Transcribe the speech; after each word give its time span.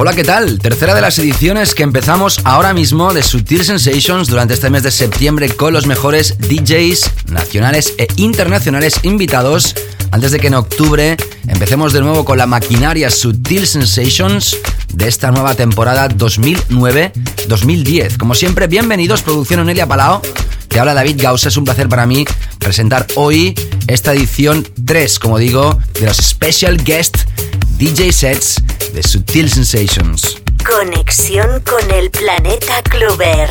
Hola, 0.00 0.12
¿qué 0.12 0.22
tal? 0.22 0.60
Tercera 0.60 0.94
de 0.94 1.00
las 1.00 1.18
ediciones 1.18 1.74
que 1.74 1.82
empezamos 1.82 2.38
ahora 2.44 2.72
mismo 2.72 3.12
de 3.12 3.24
Sutil 3.24 3.64
Sensations 3.64 4.28
durante 4.28 4.54
este 4.54 4.70
mes 4.70 4.84
de 4.84 4.92
septiembre 4.92 5.50
con 5.50 5.72
los 5.72 5.88
mejores 5.88 6.38
DJs 6.38 7.30
nacionales 7.30 7.94
e 7.98 8.06
internacionales 8.14 9.00
invitados 9.02 9.74
antes 10.12 10.30
de 10.30 10.38
que 10.38 10.46
en 10.46 10.54
octubre 10.54 11.16
empecemos 11.48 11.92
de 11.92 12.00
nuevo 12.00 12.24
con 12.24 12.38
la 12.38 12.46
maquinaria 12.46 13.10
Sutil 13.10 13.66
Sensations 13.66 14.56
de 14.92 15.08
esta 15.08 15.32
nueva 15.32 15.56
temporada 15.56 16.08
2009-2010. 16.10 18.18
Como 18.18 18.36
siempre, 18.36 18.68
bienvenidos, 18.68 19.22
producción 19.22 19.58
Onelia 19.58 19.88
Palao. 19.88 20.22
Te 20.68 20.78
habla 20.78 20.94
David 20.94 21.20
Gauss, 21.20 21.46
es 21.46 21.56
un 21.56 21.64
placer 21.64 21.88
para 21.88 22.06
mí 22.06 22.24
presentar 22.60 23.04
hoy 23.16 23.52
esta 23.88 24.12
edición 24.12 24.64
3, 24.84 25.18
como 25.18 25.38
digo, 25.38 25.76
de 25.94 26.06
los 26.06 26.18
Special 26.18 26.76
Guest 26.76 27.16
DJ 27.78 28.10
Sets 28.10 28.56
de 28.92 29.04
Sutil 29.04 29.48
Sensations. 29.48 30.36
Conexión 30.68 31.60
con 31.60 31.88
el 31.92 32.10
planeta 32.10 32.82
Clover. 32.82 33.48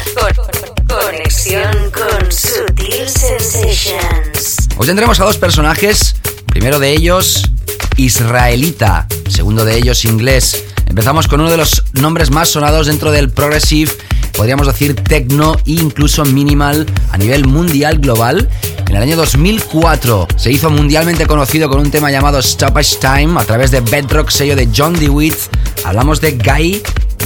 Conexión 0.86 1.89
con 1.92 2.30
Sutil 2.30 3.08
Sensations. 3.08 4.67
Hoy 4.75 4.86
tendremos 4.86 5.22
a 5.22 5.23
dos 5.23 5.38
personajes. 5.38 6.14
Primero 6.47 6.78
de 6.78 6.92
ellos, 6.92 7.42
israelita. 7.95 9.08
Segundo 9.30 9.64
de 9.64 9.78
ellos, 9.78 10.03
inglés. 10.03 10.62
Empezamos 10.88 11.30
con 11.30 11.39
uno 11.39 11.50
de 11.50 11.56
los 11.56 11.86
nombres 11.94 12.30
más 12.30 12.50
sonados 12.50 12.88
dentro 12.88 13.12
del 13.12 13.30
progressive, 13.30 13.94
podríamos 14.38 14.68
decir 14.68 14.96
techno 14.96 15.56
e 15.66 15.72
incluso 15.72 16.24
minimal 16.24 16.86
a 17.12 17.18
nivel 17.18 17.48
mundial 17.48 17.98
global. 17.98 18.48
En 18.88 18.96
el 18.96 19.02
año 19.02 19.16
2004 19.18 20.28
se 20.38 20.52
hizo 20.52 20.70
mundialmente 20.70 21.26
conocido 21.26 21.68
con 21.68 21.80
un 21.80 21.90
tema 21.90 22.12
llamado 22.12 22.42
Stoppage 22.42 22.98
Time 23.02 23.40
a 23.40 23.44
través 23.44 23.72
de 23.72 23.82
Bedrock, 23.82 24.30
sello 24.30 24.56
de 24.56 24.70
John 24.74 24.94
DeWitt. 24.94 25.36
Hablamos 25.84 26.22
de 26.22 26.32
Guy 26.34 26.82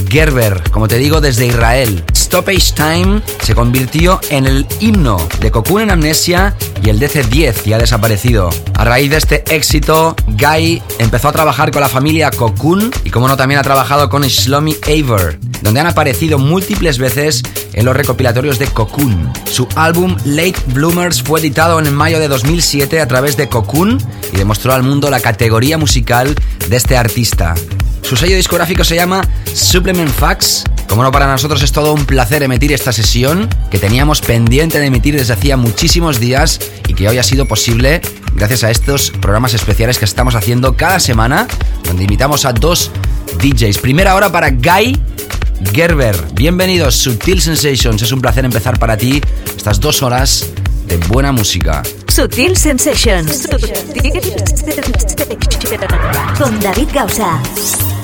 Gerber, 0.09 0.63
como 0.71 0.87
te 0.87 0.97
digo, 0.97 1.21
desde 1.21 1.45
Israel. 1.45 2.03
Stoppage 2.15 2.73
Time 2.75 3.21
se 3.41 3.53
convirtió 3.53 4.19
en 4.29 4.45
el 4.45 4.65
himno 4.79 5.17
de 5.41 5.51
Cocoon 5.51 5.81
en 5.81 5.91
Amnesia 5.91 6.55
y 6.81 6.89
el 6.89 6.99
DC-10 6.99 7.65
ya 7.65 7.75
ha 7.75 7.79
desaparecido. 7.79 8.49
A 8.73 8.85
raíz 8.85 9.09
de 9.09 9.17
este 9.17 9.43
éxito, 9.53 10.15
Guy 10.27 10.81
empezó 10.99 11.27
a 11.27 11.33
trabajar 11.33 11.71
con 11.71 11.81
la 11.81 11.89
familia 11.89 12.31
Cocoon 12.31 12.89
y 13.03 13.09
como 13.09 13.27
no 13.27 13.35
también 13.35 13.59
ha 13.59 13.63
trabajado 13.63 14.09
con 14.09 14.23
Shlomi 14.23 14.77
Aver, 14.83 15.39
donde 15.61 15.81
han 15.81 15.87
aparecido 15.87 16.39
múltiples 16.39 16.97
veces 16.97 17.43
en 17.73 17.83
los 17.85 17.95
recopilatorios 17.95 18.59
de 18.59 18.67
Cocoon. 18.67 19.31
Su 19.51 19.67
álbum 19.75 20.15
Late 20.23 20.55
Bloomers 20.67 21.21
fue 21.21 21.41
editado 21.41 21.79
en 21.79 21.93
mayo 21.93 22.19
de 22.19 22.27
2007 22.27 23.01
a 23.01 23.07
través 23.07 23.35
de 23.35 23.49
Cocoon 23.49 23.97
y 24.31 24.37
demostró 24.37 24.73
al 24.73 24.83
mundo 24.83 25.09
la 25.09 25.19
categoría 25.19 25.77
musical 25.77 26.35
de 26.69 26.75
este 26.77 26.97
artista. 26.97 27.55
Su 28.01 28.17
sello 28.17 28.35
discográfico 28.35 28.83
se 28.83 28.95
llama 28.95 29.21
Supplement 29.53 30.11
Facts. 30.11 30.63
Como 30.87 31.03
no, 31.03 31.11
para 31.11 31.27
nosotros 31.27 31.63
es 31.63 31.71
todo 31.71 31.93
un 31.93 32.05
placer 32.05 32.43
emitir 32.43 32.73
esta 32.73 32.91
sesión 32.91 33.47
que 33.69 33.77
teníamos 33.77 34.19
pendiente 34.19 34.79
de 34.79 34.87
emitir 34.87 35.15
desde 35.15 35.33
hacía 35.33 35.55
muchísimos 35.55 36.19
días 36.19 36.59
y 36.87 36.93
que 36.93 37.07
hoy 37.07 37.17
ha 37.17 37.23
sido 37.23 37.45
posible 37.45 38.01
gracias 38.35 38.63
a 38.63 38.71
estos 38.71 39.11
programas 39.11 39.53
especiales 39.53 39.97
que 39.97 40.05
estamos 40.05 40.35
haciendo 40.35 40.75
cada 40.75 40.99
semana, 40.99 41.47
donde 41.85 42.03
invitamos 42.03 42.45
a 42.45 42.51
dos 42.51 42.91
DJs. 43.41 43.77
Primera 43.77 44.15
hora 44.15 44.31
para 44.31 44.49
Guy 44.49 44.99
Gerber. 45.73 46.15
Bienvenidos, 46.33 46.95
Sutil 46.95 47.41
Sensations. 47.41 48.01
Es 48.01 48.11
un 48.11 48.19
placer 48.19 48.43
empezar 48.43 48.77
para 48.77 48.97
ti 48.97 49.21
estas 49.55 49.79
dos 49.79 50.01
horas 50.01 50.47
de 50.87 50.97
buena 51.07 51.31
música. 51.31 51.83
Sutil 52.07 52.57
Sensations. 52.57 53.47
Con 56.37 56.59
David 56.59 56.89
Gausa. 56.93 58.00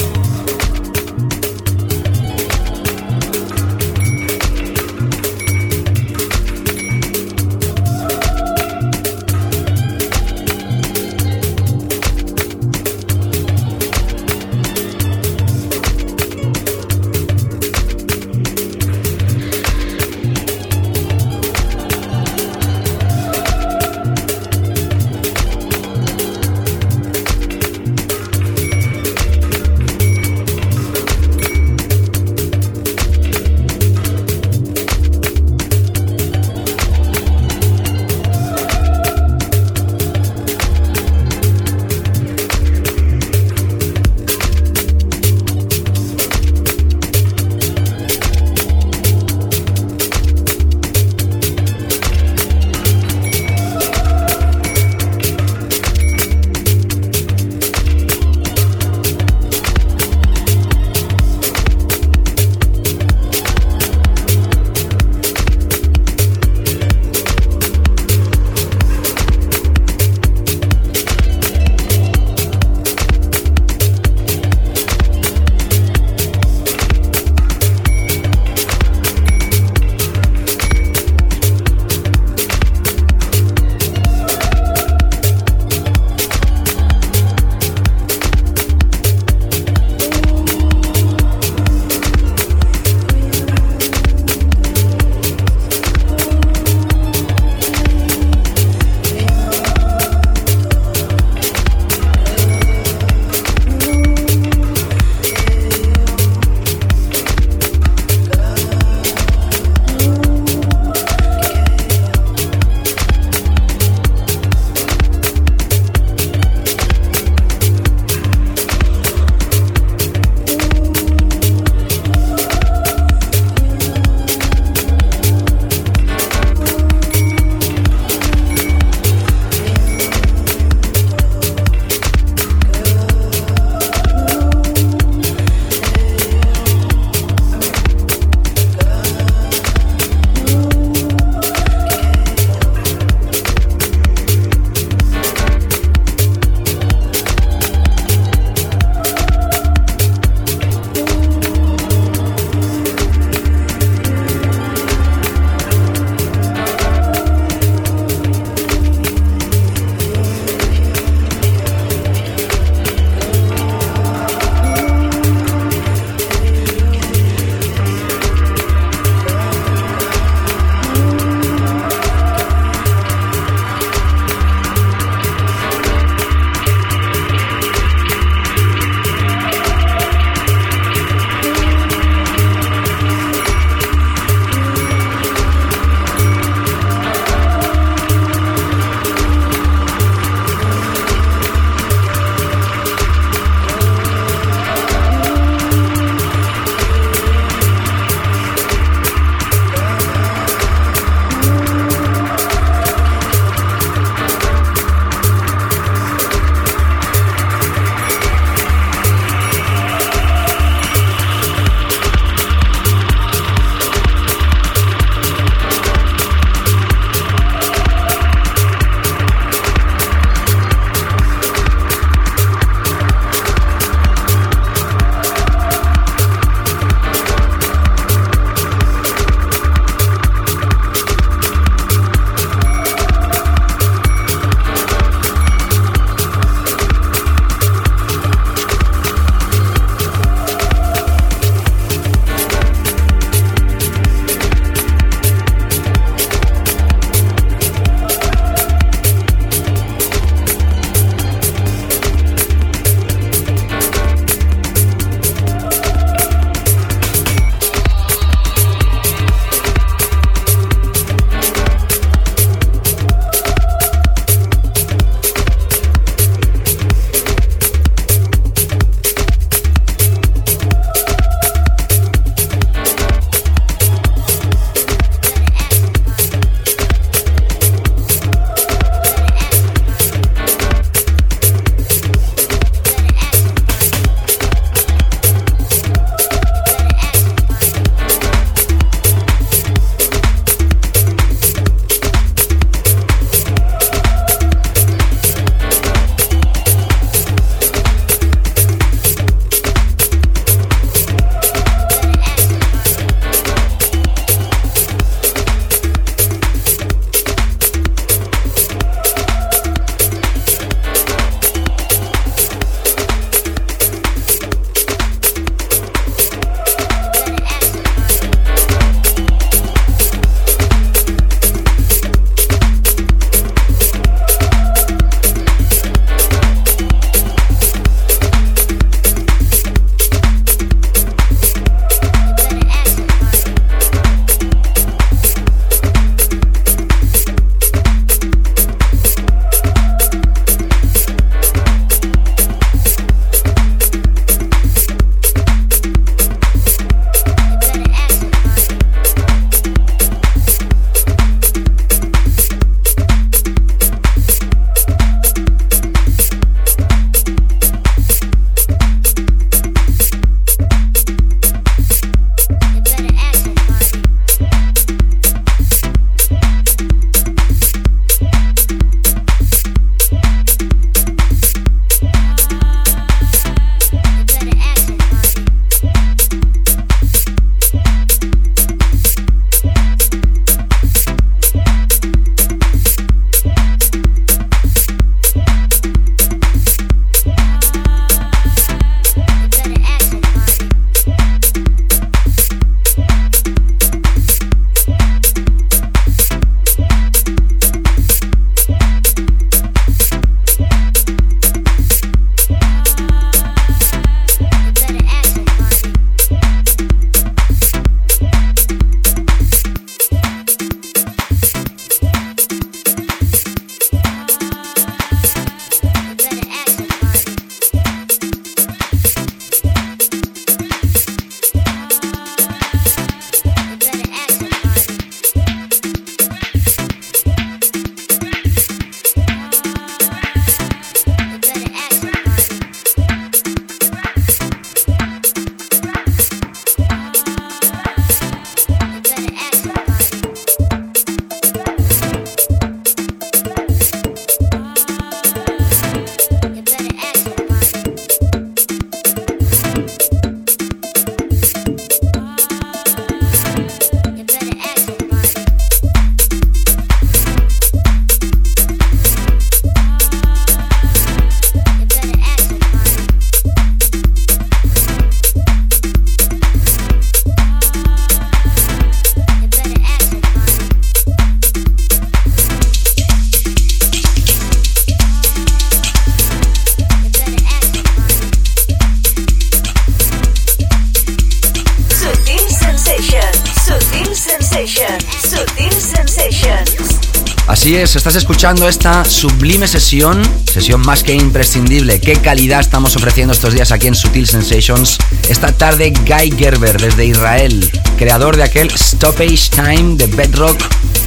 Es, 487.88 487.96
estás 487.96 488.16
escuchando 488.16 488.68
esta 488.68 489.06
sublime 489.06 489.68
sesión, 489.68 490.22
sesión 490.52 490.82
más 490.82 491.04
que 491.04 491.14
imprescindible. 491.14 492.02
Qué 492.02 492.18
calidad 492.18 492.60
estamos 492.60 492.96
ofreciendo 492.98 493.34
estos 493.34 493.54
días 493.54 493.72
aquí 493.72 493.88
en 493.88 493.96
Sutil 493.96 494.28
Sensations. 494.28 494.98
Esta 495.30 495.54
tarde 495.54 495.94
Guy 496.06 496.34
Gerber 496.38 496.82
desde 496.82 497.06
Israel, 497.06 497.72
creador 497.98 498.36
de 498.36 498.44
aquel 498.44 498.70
Stoppage 498.72 499.50
Time 499.52 499.96
de 499.96 500.08
Bedrock, 500.08 500.60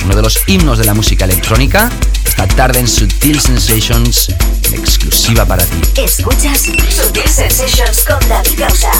uno 0.04 0.16
de 0.16 0.22
los 0.22 0.38
himnos 0.46 0.78
de 0.78 0.86
la 0.86 0.94
música 0.94 1.26
electrónica. 1.26 1.90
Esta 2.24 2.48
tarde 2.48 2.80
en 2.80 2.88
Sutil 2.88 3.40
Sensations, 3.40 4.28
exclusiva 4.72 5.44
para 5.44 5.64
ti. 5.64 6.02
Escuchas 6.02 6.62
Sutil 6.62 7.28
Sensations 7.28 8.04
con 8.04 8.28
David 8.28 8.58
Causa. 8.58 8.92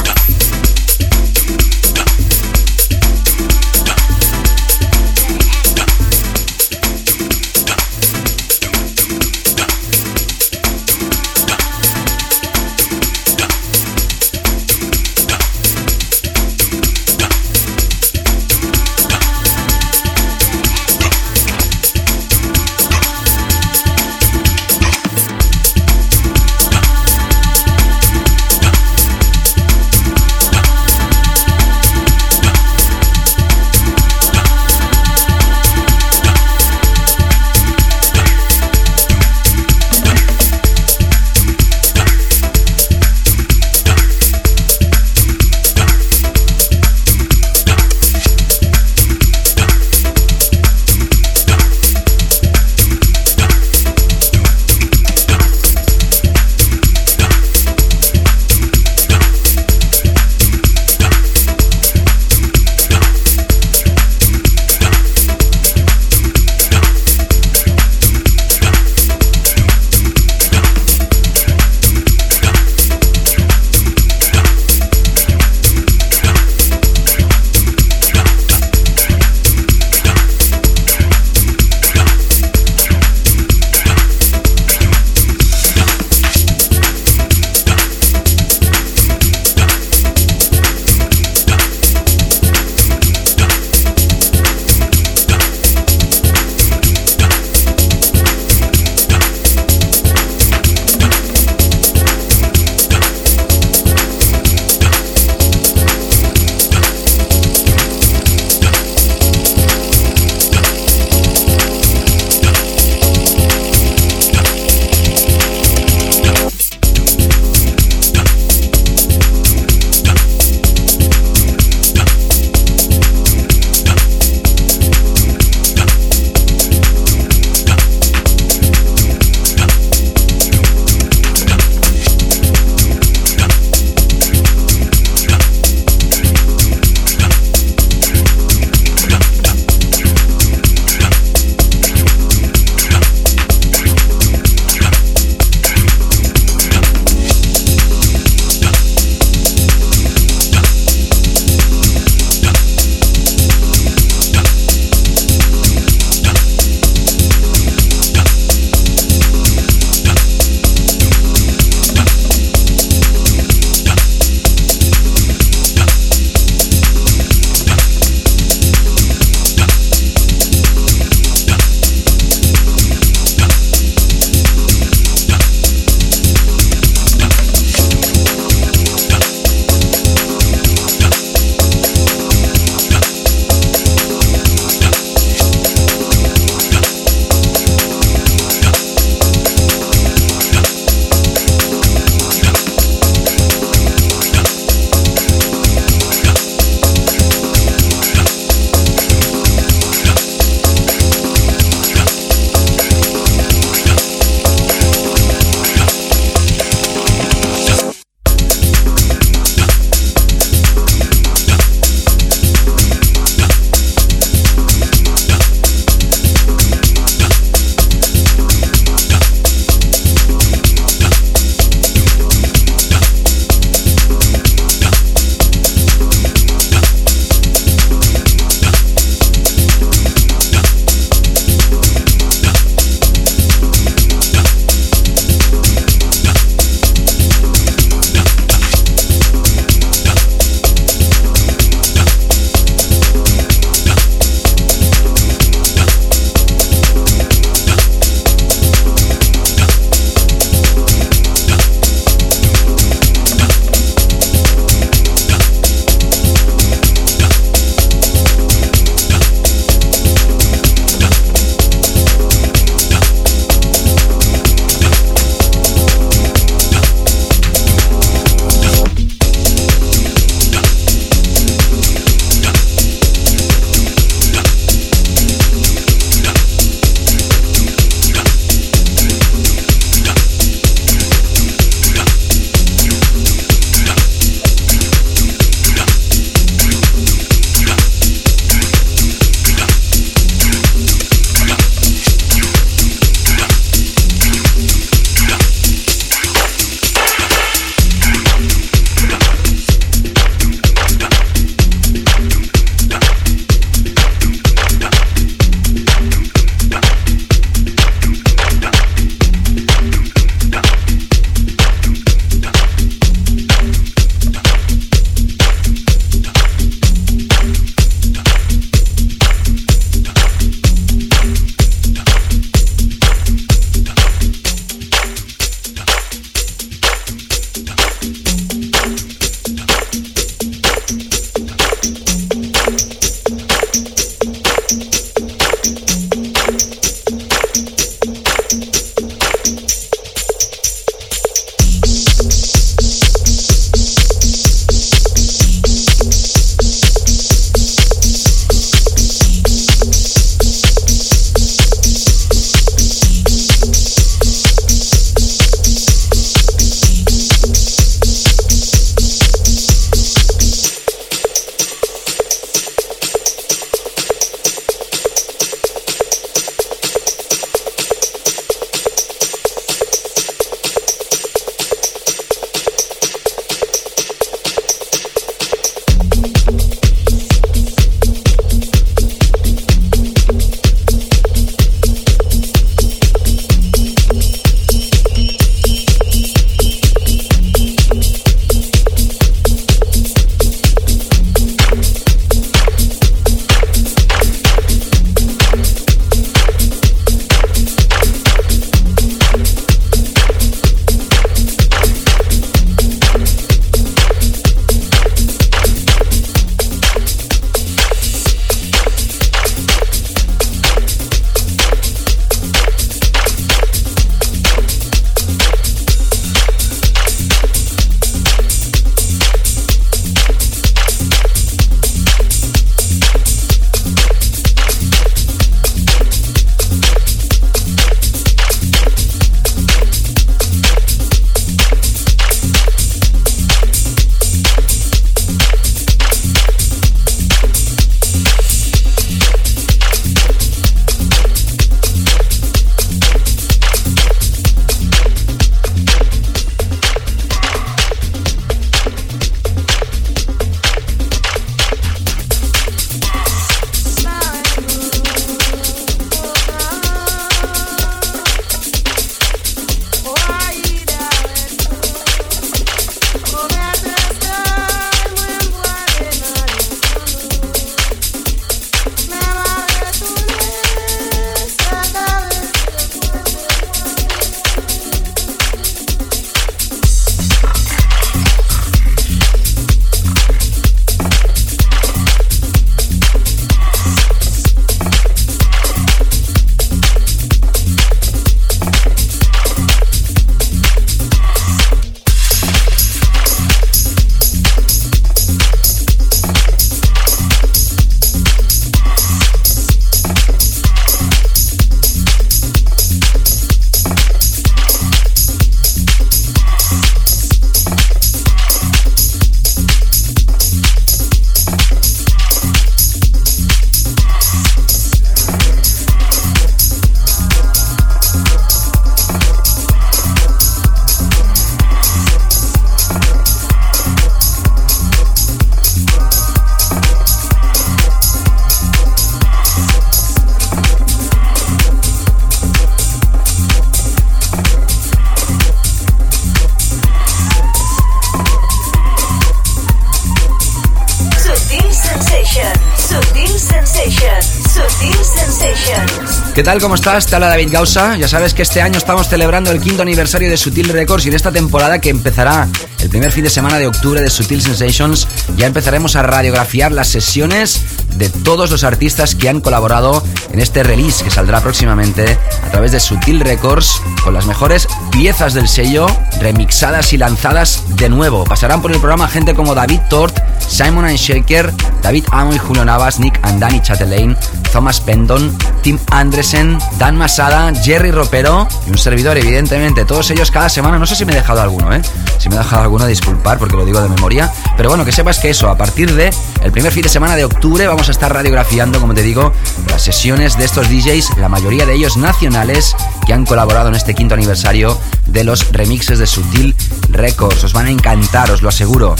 ¿Qué 546.40 546.44
tal? 546.44 546.58
¿Cómo 546.58 546.74
estás? 546.74 547.04
Te 547.04 547.16
habla 547.16 547.28
David 547.28 547.50
Gausa. 547.52 547.98
Ya 547.98 548.08
sabes 548.08 548.32
que 548.32 548.40
este 548.40 548.62
año 548.62 548.78
estamos 548.78 549.10
celebrando 549.10 549.50
el 549.50 549.60
quinto 549.60 549.82
aniversario 549.82 550.30
de 550.30 550.38
Sutil 550.38 550.70
Records 550.70 551.04
y 551.04 551.08
en 551.10 551.14
esta 551.14 551.30
temporada 551.30 551.82
que 551.82 551.90
empezará 551.90 552.48
el 552.78 552.88
primer 552.88 553.12
fin 553.12 553.24
de 553.24 553.28
semana 553.28 553.58
de 553.58 553.66
octubre 553.66 554.00
de 554.00 554.08
Sutil 554.08 554.40
Sensations 554.40 555.06
ya 555.36 555.46
empezaremos 555.46 555.96
a 555.96 556.02
radiografiar 556.02 556.72
las 556.72 556.88
sesiones 556.88 557.62
de 557.96 558.08
todos 558.08 558.50
los 558.50 558.64
artistas 558.64 559.14
que 559.14 559.28
han 559.28 559.42
colaborado 559.42 560.02
en 560.32 560.40
este 560.40 560.62
release 560.62 561.04
que 561.04 561.10
saldrá 561.10 561.42
próximamente 561.42 562.16
a 562.42 562.50
través 562.50 562.72
de 562.72 562.80
Sutil 562.80 563.20
Records 563.20 563.82
con 564.02 564.14
las 564.14 564.24
mejores 564.24 564.66
piezas 564.90 565.34
del 565.34 565.46
sello 565.46 565.88
remixadas 566.20 566.94
y 566.94 566.96
lanzadas 566.96 567.64
de 567.76 567.90
nuevo. 567.90 568.24
Pasarán 568.24 568.62
por 568.62 568.72
el 568.72 568.78
programa 568.78 569.08
gente 569.08 569.34
como 569.34 569.54
David 569.54 569.80
Tort, 569.90 570.18
Simon 570.48 570.86
and 570.86 570.96
Shaker, 570.96 571.52
David 571.82 572.06
Amo 572.12 572.32
y 572.32 572.38
Julio 572.38 572.64
Navas, 572.64 572.98
Nick 572.98 573.20
and 573.22 573.40
Danny 573.40 573.60
Chatelaine, 573.60 574.16
Thomas 574.52 574.80
Pendon, 574.80 575.36
Tim 575.62 575.78
Andresen, 575.90 576.58
Dan 576.78 576.96
Masada, 576.96 577.52
Jerry 577.54 577.90
Ropero 577.90 578.48
y 578.66 578.70
un 578.70 578.78
servidor, 578.78 579.18
evidentemente. 579.18 579.84
Todos 579.84 580.10
ellos 580.10 580.30
cada 580.30 580.48
semana, 580.48 580.78
no 580.78 580.86
sé 580.86 580.96
si 580.96 581.04
me 581.04 581.12
he 581.12 581.14
dejado 581.14 581.40
alguno, 581.40 581.72
¿eh? 581.72 581.82
Si 582.18 582.28
me 582.28 582.34
he 582.34 582.38
dejado 582.38 582.62
alguno, 582.62 582.86
disculpar 582.86 583.38
porque 583.38 583.56
lo 583.56 583.64
digo 583.64 583.80
de 583.80 583.88
memoria. 583.88 584.32
Pero 584.56 584.68
bueno, 584.68 584.84
que 584.84 584.92
sepas 584.92 585.18
que 585.18 585.30
eso, 585.30 585.48
a 585.48 585.56
partir 585.56 585.94
de 585.94 586.10
el 586.42 586.52
primer 586.52 586.72
fin 586.72 586.82
de 586.82 586.88
semana 586.88 587.16
de 587.16 587.24
octubre 587.24 587.66
vamos 587.66 587.88
a 587.88 587.92
estar 587.92 588.12
radiografiando, 588.12 588.80
como 588.80 588.94
te 588.94 589.02
digo, 589.02 589.32
las 589.68 589.82
sesiones 589.82 590.36
de 590.36 590.44
estos 590.44 590.68
DJs, 590.68 591.16
la 591.18 591.28
mayoría 591.28 591.66
de 591.66 591.74
ellos 591.74 591.96
nacionales, 591.96 592.74
que 593.06 593.12
han 593.12 593.24
colaborado 593.24 593.68
en 593.68 593.74
este 593.74 593.94
quinto 593.94 594.14
aniversario 594.14 594.78
de 595.06 595.24
los 595.24 595.52
remixes 595.52 595.98
de 595.98 596.06
Sutil 596.06 596.54
Records. 596.88 597.44
Os 597.44 597.52
van 597.52 597.66
a 597.66 597.70
encantar, 597.70 598.30
os 598.30 598.42
lo 598.42 598.48
aseguro. 598.48 598.96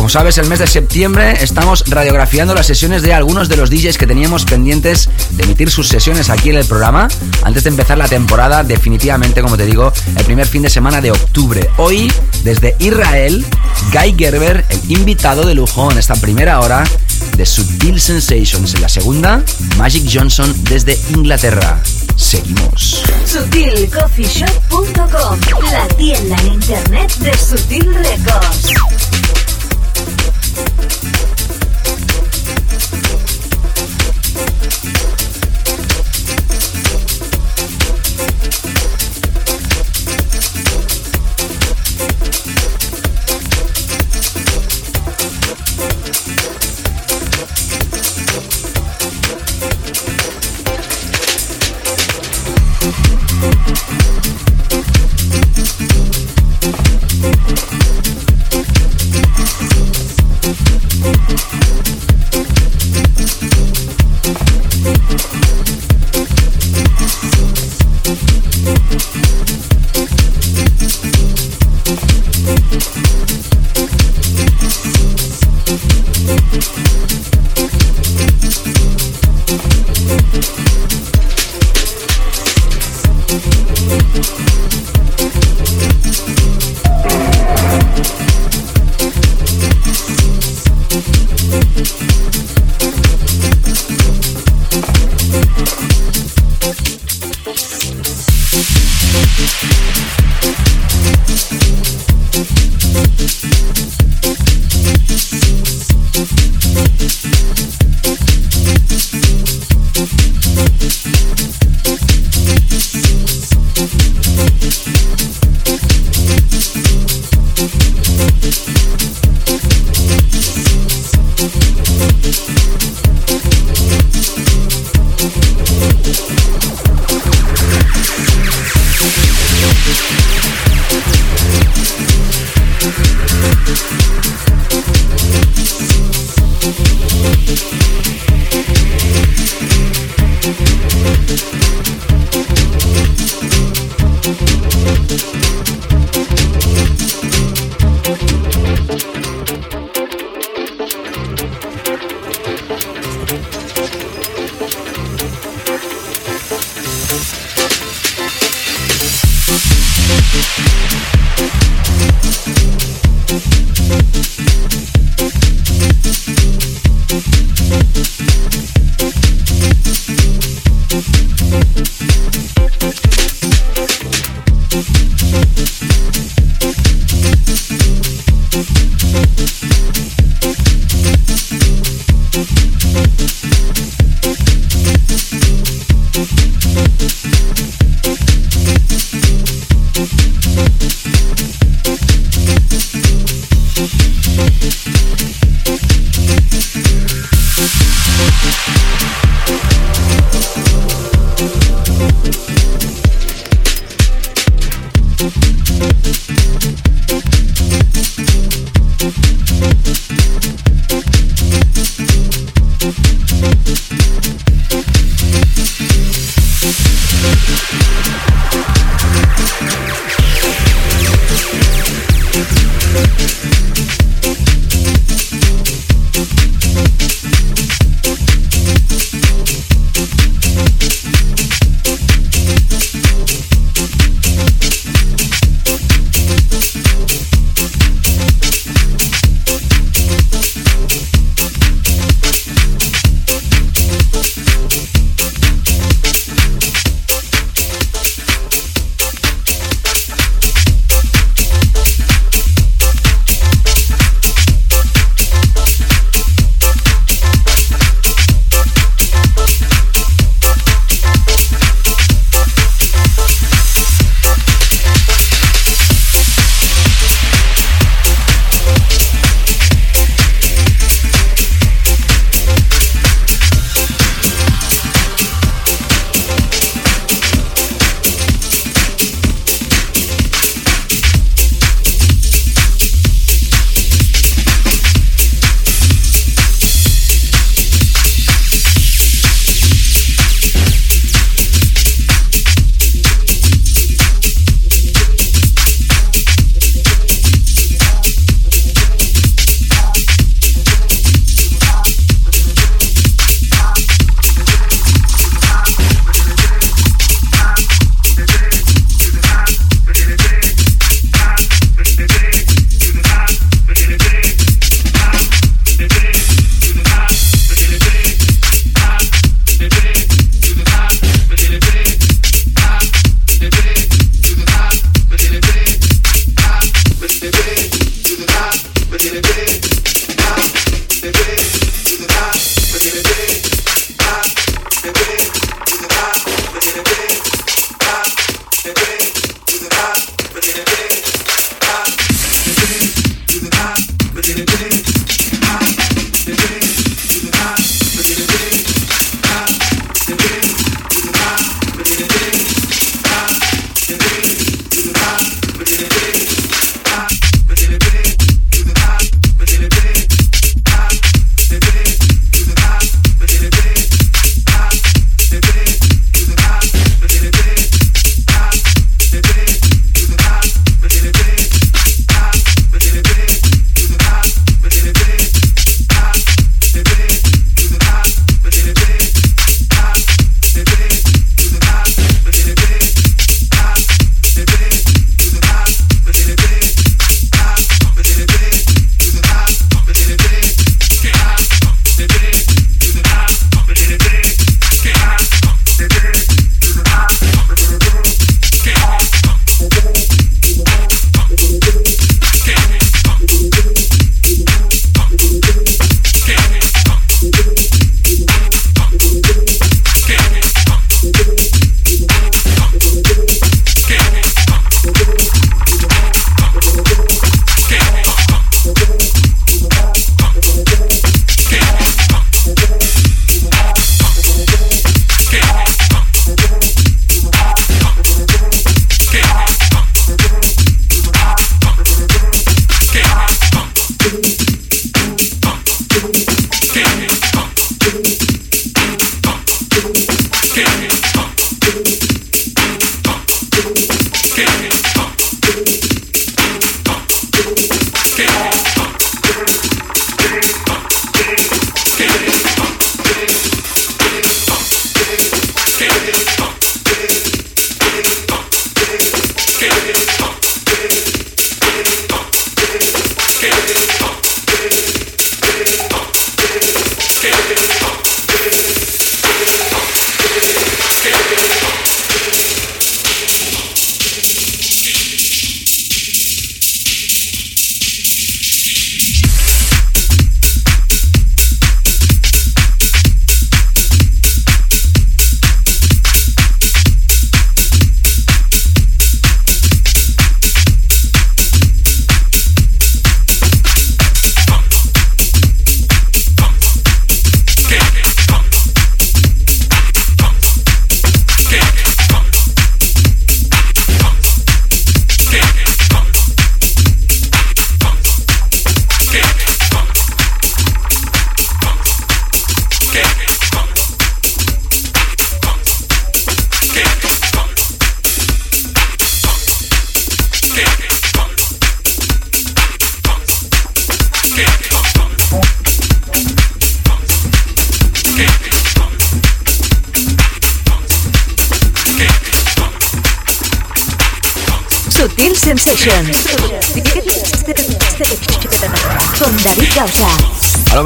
Como 0.00 0.08
sabes, 0.08 0.38
el 0.38 0.48
mes 0.48 0.58
de 0.58 0.66
septiembre 0.66 1.36
estamos 1.42 1.84
radiografiando 1.86 2.54
las 2.54 2.66
sesiones 2.66 3.02
de 3.02 3.12
algunos 3.12 3.50
de 3.50 3.56
los 3.56 3.68
DJs 3.68 3.98
que 3.98 4.06
teníamos 4.06 4.46
pendientes 4.46 5.10
de 5.32 5.44
emitir 5.44 5.70
sus 5.70 5.88
sesiones 5.88 6.30
aquí 6.30 6.48
en 6.48 6.56
el 6.56 6.64
programa 6.64 7.06
antes 7.42 7.64
de 7.64 7.68
empezar 7.68 7.98
la 7.98 8.08
temporada, 8.08 8.64
definitivamente, 8.64 9.42
como 9.42 9.58
te 9.58 9.66
digo, 9.66 9.92
el 10.16 10.24
primer 10.24 10.46
fin 10.46 10.62
de 10.62 10.70
semana 10.70 11.02
de 11.02 11.10
octubre. 11.10 11.68
Hoy, 11.76 12.10
desde 12.44 12.76
Israel, 12.78 13.44
Guy 13.92 14.14
Gerber, 14.16 14.64
el 14.70 14.90
invitado 14.90 15.44
de 15.44 15.54
lujo 15.54 15.92
en 15.92 15.98
esta 15.98 16.14
primera 16.14 16.60
hora 16.60 16.82
de 17.36 17.44
Sutil 17.44 18.00
Sensations. 18.00 18.72
En 18.72 18.80
la 18.80 18.88
segunda, 18.88 19.42
Magic 19.76 20.08
Johnson 20.10 20.50
desde 20.64 20.98
Inglaterra. 21.10 21.78
Seguimos. 22.16 23.02
SutilCoffeeShop.com, 23.26 25.38
la 25.70 25.86
tienda 25.88 26.36
en 26.40 26.54
internet 26.54 27.14
de 27.18 27.36
Sutil 27.36 27.94
Records. 27.94 28.72
Thank 30.00 30.24
you. 30.24 30.29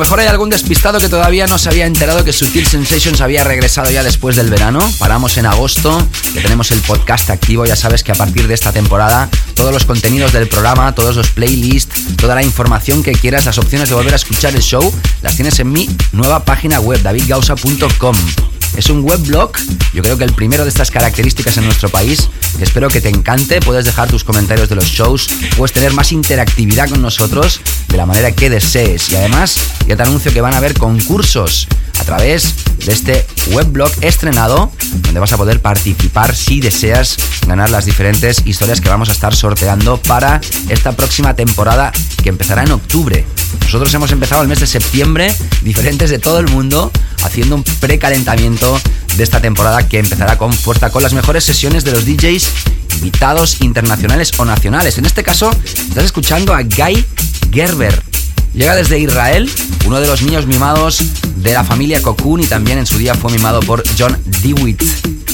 Mejor 0.05 0.21
hay 0.21 0.27
algún 0.27 0.51
despistado 0.51 1.01
que 1.01 1.09
todavía 1.09 1.47
no 1.47 1.57
se 1.57 1.71
había 1.71 1.87
enterado 1.87 2.25
que 2.25 2.33
Sutil 2.35 2.67
Sensations 2.67 3.23
había 3.23 3.43
regresado 3.43 3.91
ya 3.91 4.03
después 4.03 4.37
del 4.37 4.51
verano. 4.51 4.81
Paramos 4.99 5.39
en 5.39 5.47
agosto, 5.47 6.07
que 6.35 6.43
tenemos 6.43 6.71
el 6.73 6.81
podcast 6.81 7.31
activo. 7.31 7.65
Ya 7.65 7.75
sabes 7.75 8.03
que 8.03 8.13
a 8.13 8.15
partir 8.15 8.47
de 8.47 8.53
esta 8.53 8.71
temporada, 8.71 9.31
todos 9.55 9.73
los 9.73 9.87
contenidos 9.87 10.35
del 10.35 10.47
programa, 10.47 10.95
todos 10.95 11.17
los 11.17 11.31
playlists, 11.31 12.17
toda 12.17 12.35
la 12.35 12.43
información 12.43 13.03
que 13.03 13.13
quieras, 13.13 13.47
las 13.47 13.57
opciones 13.57 13.89
de 13.89 13.95
volver 13.95 14.13
a 14.13 14.17
escuchar 14.17 14.55
el 14.55 14.61
show, 14.61 14.93
las 15.23 15.37
tienes 15.37 15.59
en 15.61 15.73
mi 15.73 15.89
nueva 16.13 16.45
página 16.45 16.81
web, 16.81 17.01
davidgausa.com. 17.01 18.17
Es 18.77 18.91
un 18.91 19.05
webblog, 19.05 19.53
yo 19.95 20.03
creo 20.03 20.19
que 20.19 20.25
el 20.25 20.35
primero 20.35 20.65
de 20.65 20.69
estas 20.69 20.91
características 20.91 21.57
en 21.57 21.65
nuestro 21.65 21.89
país, 21.89 22.29
espero 22.61 22.89
que 22.89 23.01
te 23.01 23.09
encante. 23.09 23.61
Puedes 23.61 23.87
dejar 23.87 24.09
tus 24.09 24.25
comentarios 24.25 24.69
de 24.69 24.75
los 24.75 24.87
shows, 24.87 25.29
puedes 25.57 25.73
tener 25.73 25.95
más 25.95 26.13
interactividad 26.13 26.91
con 26.91 27.01
nosotros 27.01 27.61
de 27.95 27.99
la 27.99 28.07
manera 28.07 28.33
que 28.33 28.51
desees. 28.51 29.09
Y 29.11 29.15
además, 29.15 29.57
ya 29.87 29.95
te 29.95 30.03
anuncio 30.03 30.33
que 30.33 30.41
van 30.41 30.53
a 30.53 30.57
haber 30.57 30.75
concursos 30.75 31.69
a 32.01 32.03
través 32.03 32.53
de 32.85 32.93
este 32.93 33.25
webblog 33.53 33.93
estrenado, 34.01 34.73
donde 34.95 35.21
vas 35.21 35.33
a 35.33 35.37
poder 35.37 35.61
participar 35.61 36.35
si 36.35 36.59
deseas 36.59 37.17
ganar 37.47 37.71
las 37.71 37.85
diferentes 37.85 38.43
historias 38.47 38.81
que 38.81 38.89
vamos 38.89 39.11
a 39.11 39.13
estar 39.13 39.33
sorteando 39.33 39.97
para 39.99 40.41
esta 40.69 40.91
próxima 40.91 41.35
temporada 41.35 41.93
que 42.21 42.31
empezará 42.31 42.65
en 42.65 42.73
octubre. 42.73 43.25
Nosotros 43.63 43.95
hemos 43.95 44.11
empezado 44.11 44.43
el 44.43 44.49
mes 44.49 44.59
de 44.59 44.67
septiembre, 44.67 45.33
diferentes 45.63 46.11
de 46.11 46.19
todo 46.19 46.41
el 46.41 46.49
mundo, 46.49 46.91
haciendo 47.23 47.55
un 47.55 47.63
precalentamiento 47.63 48.81
de 49.17 49.23
esta 49.23 49.41
temporada 49.41 49.89
que 49.89 50.01
empezará 50.01 50.37
con 50.37 50.53
fuerza 50.53 50.91
con 50.91 51.05
las 51.05 51.13
mejores 51.13 51.45
sesiones 51.45 51.85
de 51.85 51.93
los 51.93 52.05
DJs 52.05 52.49
invitados 52.97 53.61
internacionales 53.61 54.33
o 54.39 54.45
nacionales. 54.45 54.99
En 54.99 55.07
este 55.07 55.23
caso, 55.23 55.51
estás 55.63 56.05
escuchando 56.05 56.55
a 56.55 56.63
Guy 56.63 57.05
Gerber. 57.55 58.03
Llega 58.53 58.75
desde 58.75 58.99
Israel, 58.99 59.49
uno 59.87 60.01
de 60.01 60.09
los 60.09 60.23
niños 60.23 60.47
mimados 60.47 60.99
de 61.37 61.53
la 61.53 61.63
familia 61.63 62.03
Cocoon 62.03 62.41
y 62.41 62.47
también 62.47 62.79
en 62.79 62.87
su 62.87 62.99
día 62.99 63.15
fue 63.15 63.31
mimado 63.31 63.61
por 63.61 63.85
John 63.97 64.21
DeWitt. 64.43 64.83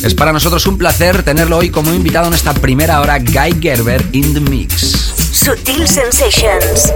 Es 0.04 0.14
para 0.14 0.32
nosotros 0.32 0.66
un 0.66 0.76
placer 0.76 1.22
tenerlo 1.22 1.56
hoy 1.56 1.70
como 1.70 1.94
invitado 1.94 2.28
en 2.28 2.34
esta 2.34 2.52
primera 2.52 3.00
hora, 3.00 3.18
Guy 3.18 3.58
Gerber 3.60 4.06
in 4.12 4.34
the 4.34 4.40
Mix. 4.40 5.14
Sutil 5.32 5.88
Sensations. 5.88 6.92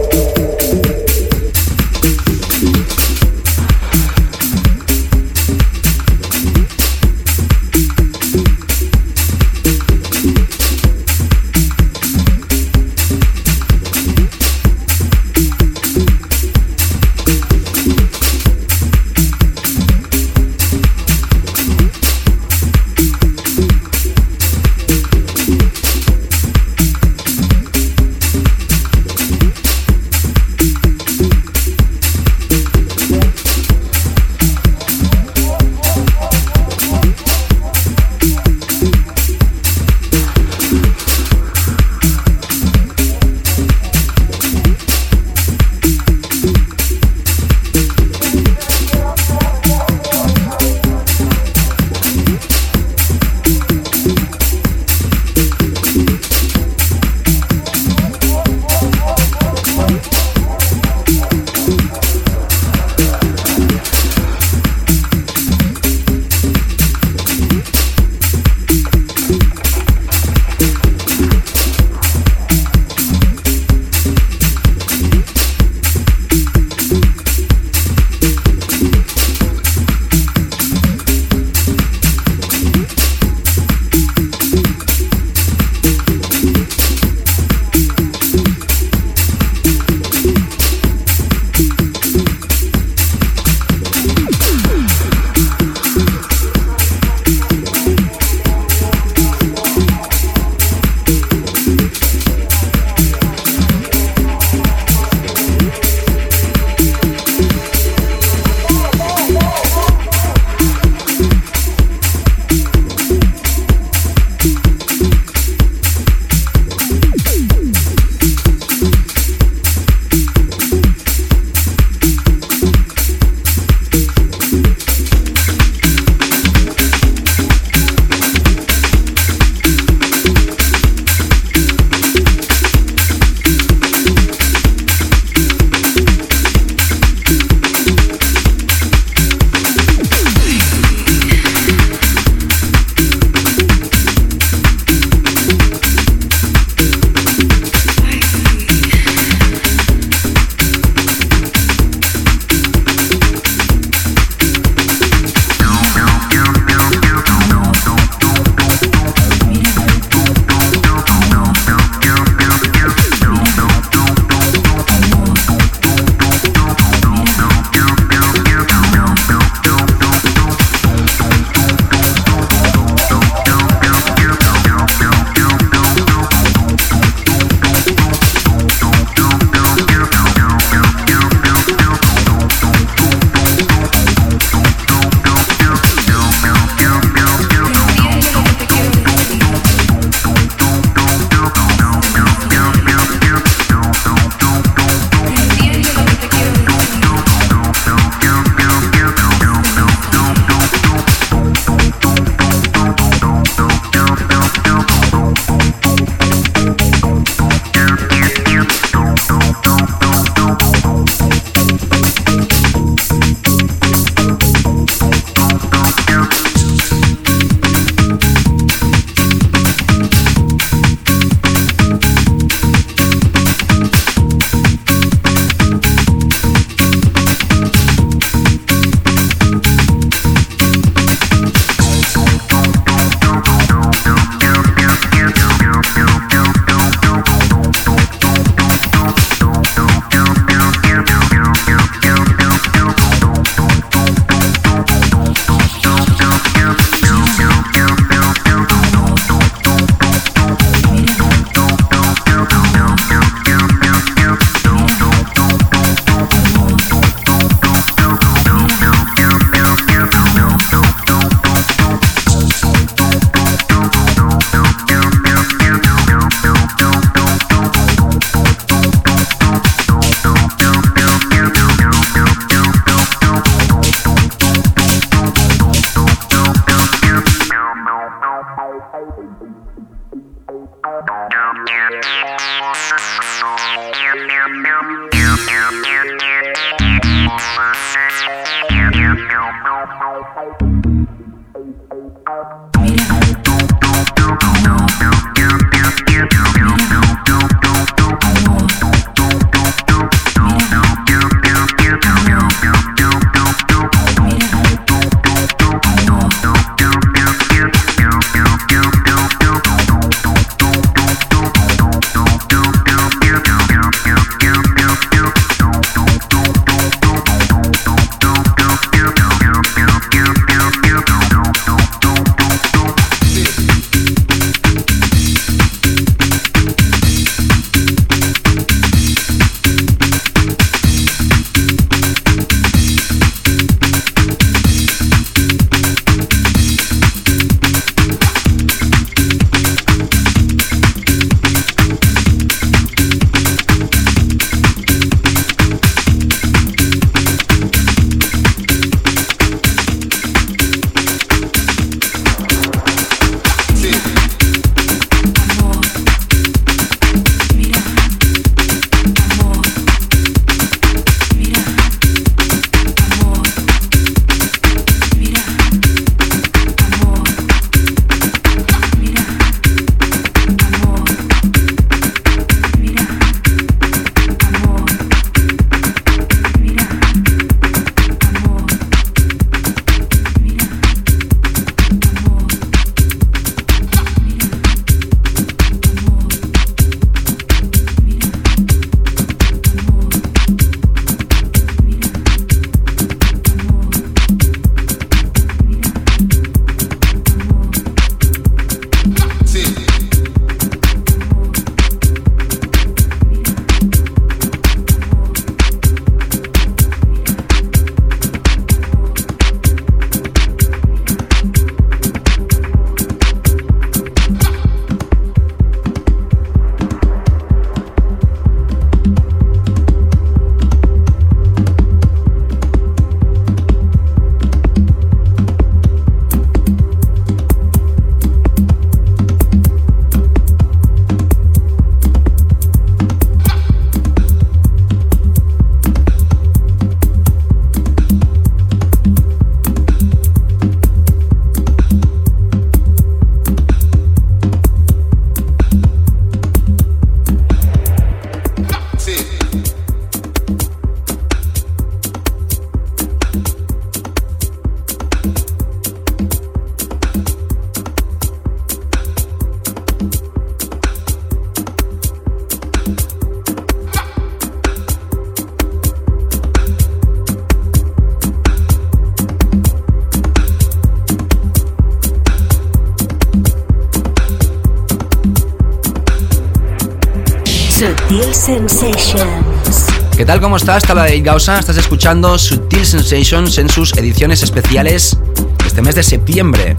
Sensations. 478.23 479.87
¿Qué 480.17 480.25
tal? 480.25 480.41
¿Cómo 480.41 480.57
estás? 480.57 480.85
Está 480.85 480.95
la 480.95 481.05
de 481.05 481.21
Gausa. 481.21 481.59
Estás 481.59 481.77
escuchando 481.79 482.39
Sutil 482.39 482.87
Sensations 482.87 483.59
en 483.59 483.69
sus 483.69 483.93
ediciones 483.95 484.43
especiales 484.43 485.19
este 485.67 485.83
mes 485.83 485.97
de 485.97 486.05
septiembre. 486.05 486.77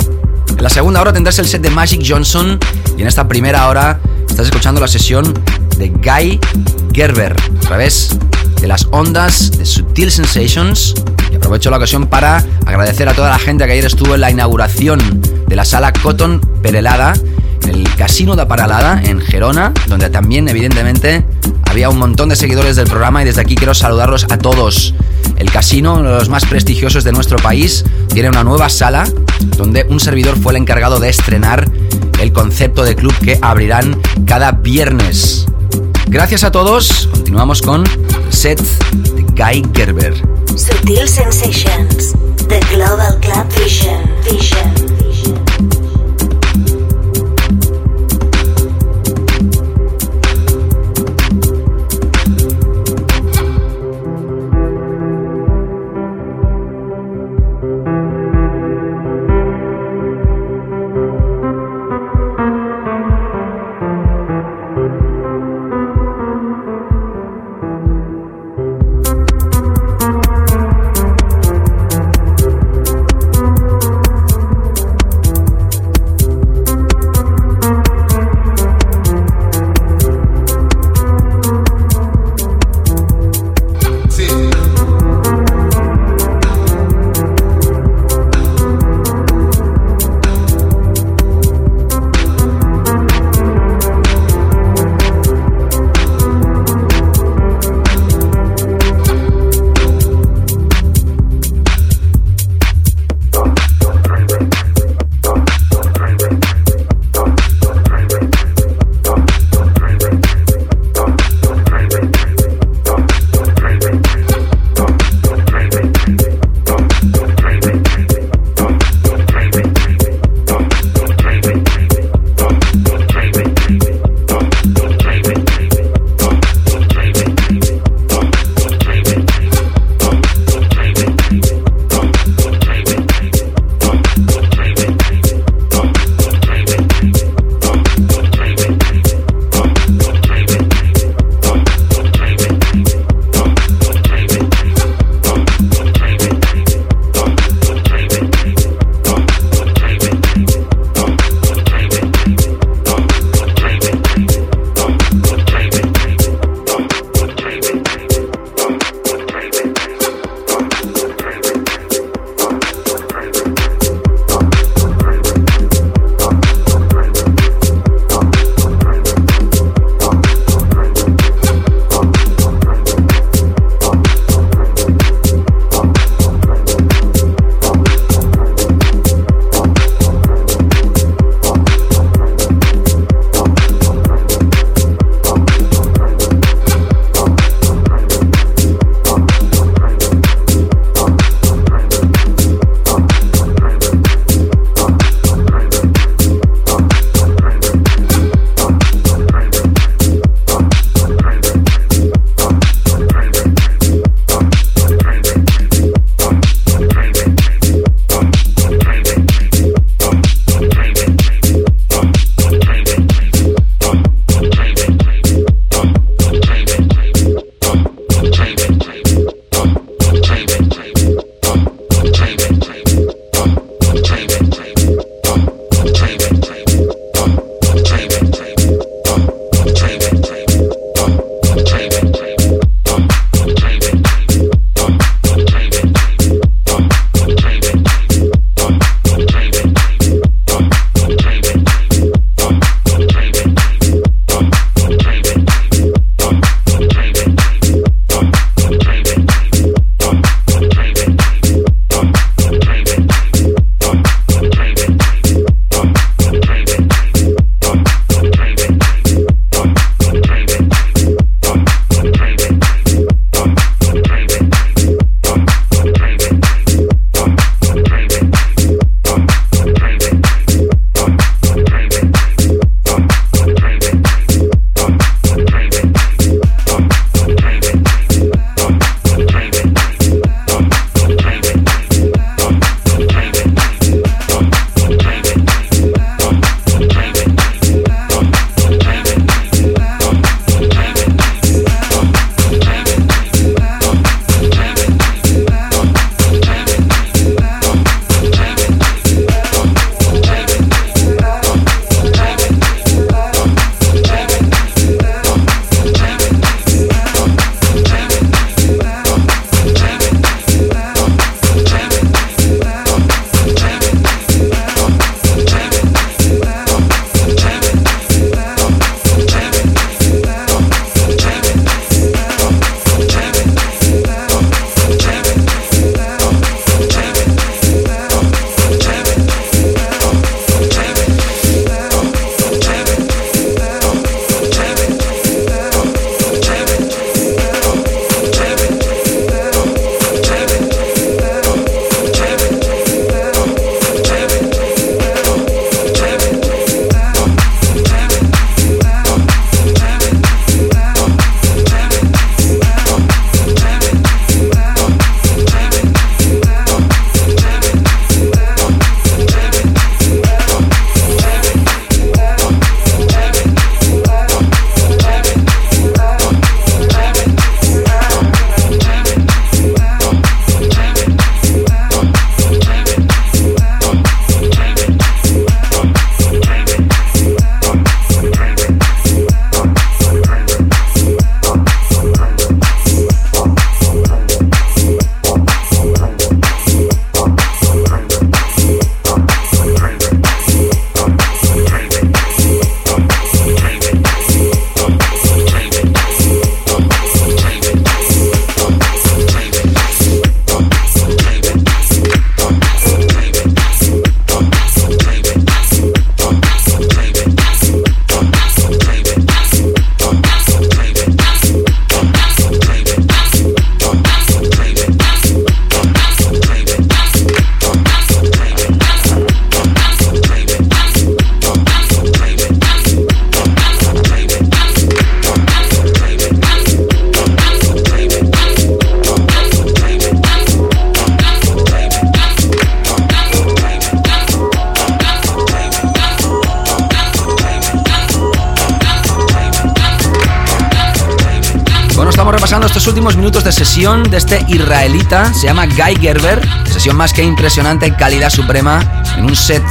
En 0.49 0.63
la 0.63 0.69
segunda 0.69 1.01
hora 1.01 1.11
tendrás 1.11 1.38
el 1.39 1.47
set 1.47 1.61
de 1.61 1.69
Magic 1.69 2.01
Johnson 2.07 2.57
y 2.97 3.01
en 3.01 3.07
esta 3.07 3.27
primera 3.27 3.67
hora 3.67 3.99
estás 4.29 4.45
escuchando 4.45 4.79
la 4.79 4.88
sesión 4.88 5.33
de 5.77 5.89
Guy 5.89 6.39
Gerber 6.93 7.36
a 7.57 7.59
través 7.59 8.17
de 8.61 8.67
las 8.67 8.88
ondas 8.91 9.51
de 9.57 9.65
Sutil 9.65 10.11
Sensations. 10.11 10.95
Y 11.33 11.36
aprovecho 11.36 11.69
la 11.69 11.77
ocasión 11.77 12.07
para 12.07 12.45
agradecer 12.65 13.09
a 13.09 13.13
toda 13.13 13.29
la 13.29 13.39
gente 13.39 13.65
que 13.65 13.73
ayer 13.73 13.86
estuvo 13.86 14.15
en 14.15 14.21
la 14.21 14.31
inauguración 14.31 15.21
de 15.47 15.55
la 15.55 15.65
sala 15.65 15.91
Cotton 15.91 16.39
Perelada 16.61 17.13
el 17.70 17.88
Casino 17.95 18.36
de 18.36 18.45
Paralada 18.45 19.01
en 19.03 19.22
Gerona, 19.22 19.74
donde 19.88 20.09
también 20.09 20.47
evidentemente 20.47 21.26
había 21.70 21.89
un 21.89 21.97
montón 21.97 22.30
de 22.30 22.36
seguidores 22.36 22.76
del 22.76 22.88
programa 22.88 23.22
y 23.22 23.26
desde 23.26 23.41
aquí 23.41 23.55
quiero 23.55 23.74
saludarlos 23.74 24.26
a 24.30 24.38
todos. 24.38 24.93
El 25.38 25.51
casino, 25.51 25.95
uno 25.95 26.11
de 26.11 26.20
los 26.20 26.30
más 26.30 26.45
prestigiosos 26.45 27.03
de 27.03 27.11
nuestro 27.11 27.38
país, 27.38 27.84
tiene 28.13 28.30
una 28.30 28.43
nueva 28.43 28.70
sala 28.70 29.05
donde 29.57 29.86
un 29.89 29.99
servidor 29.99 30.38
fue 30.38 30.53
el 30.53 30.57
encargado 30.57 30.99
de 30.99 31.09
estrenar 31.09 31.70
el 32.22 32.32
concepto 32.32 32.84
de 32.84 32.95
club 32.95 33.13
que 33.20 33.38
abrirán 33.41 33.99
cada 34.26 34.51
viernes. 34.51 35.45
Gracias 36.07 36.43
a 36.43 36.51
todos, 36.51 37.09
continuamos 37.11 37.61
con 37.61 37.84
set 38.30 38.61
de 38.61 39.24
Guy 39.34 39.68
Gerber. 39.74 40.13
The 42.47 42.59
Global. 42.72 43.20
De 444.04 444.18
este 444.18 444.46
israelita, 444.48 445.34
se 445.34 445.48
llama 445.48 445.66
Guy 445.66 445.96
Gerber, 446.00 446.41
sesión 446.66 446.98
más 446.98 447.14
que 447.14 447.24
impresionante, 447.24 447.93
calidad 447.96 448.30
suprema, 448.30 448.82
en 449.18 449.26
un 449.26 449.36
set 449.36 449.64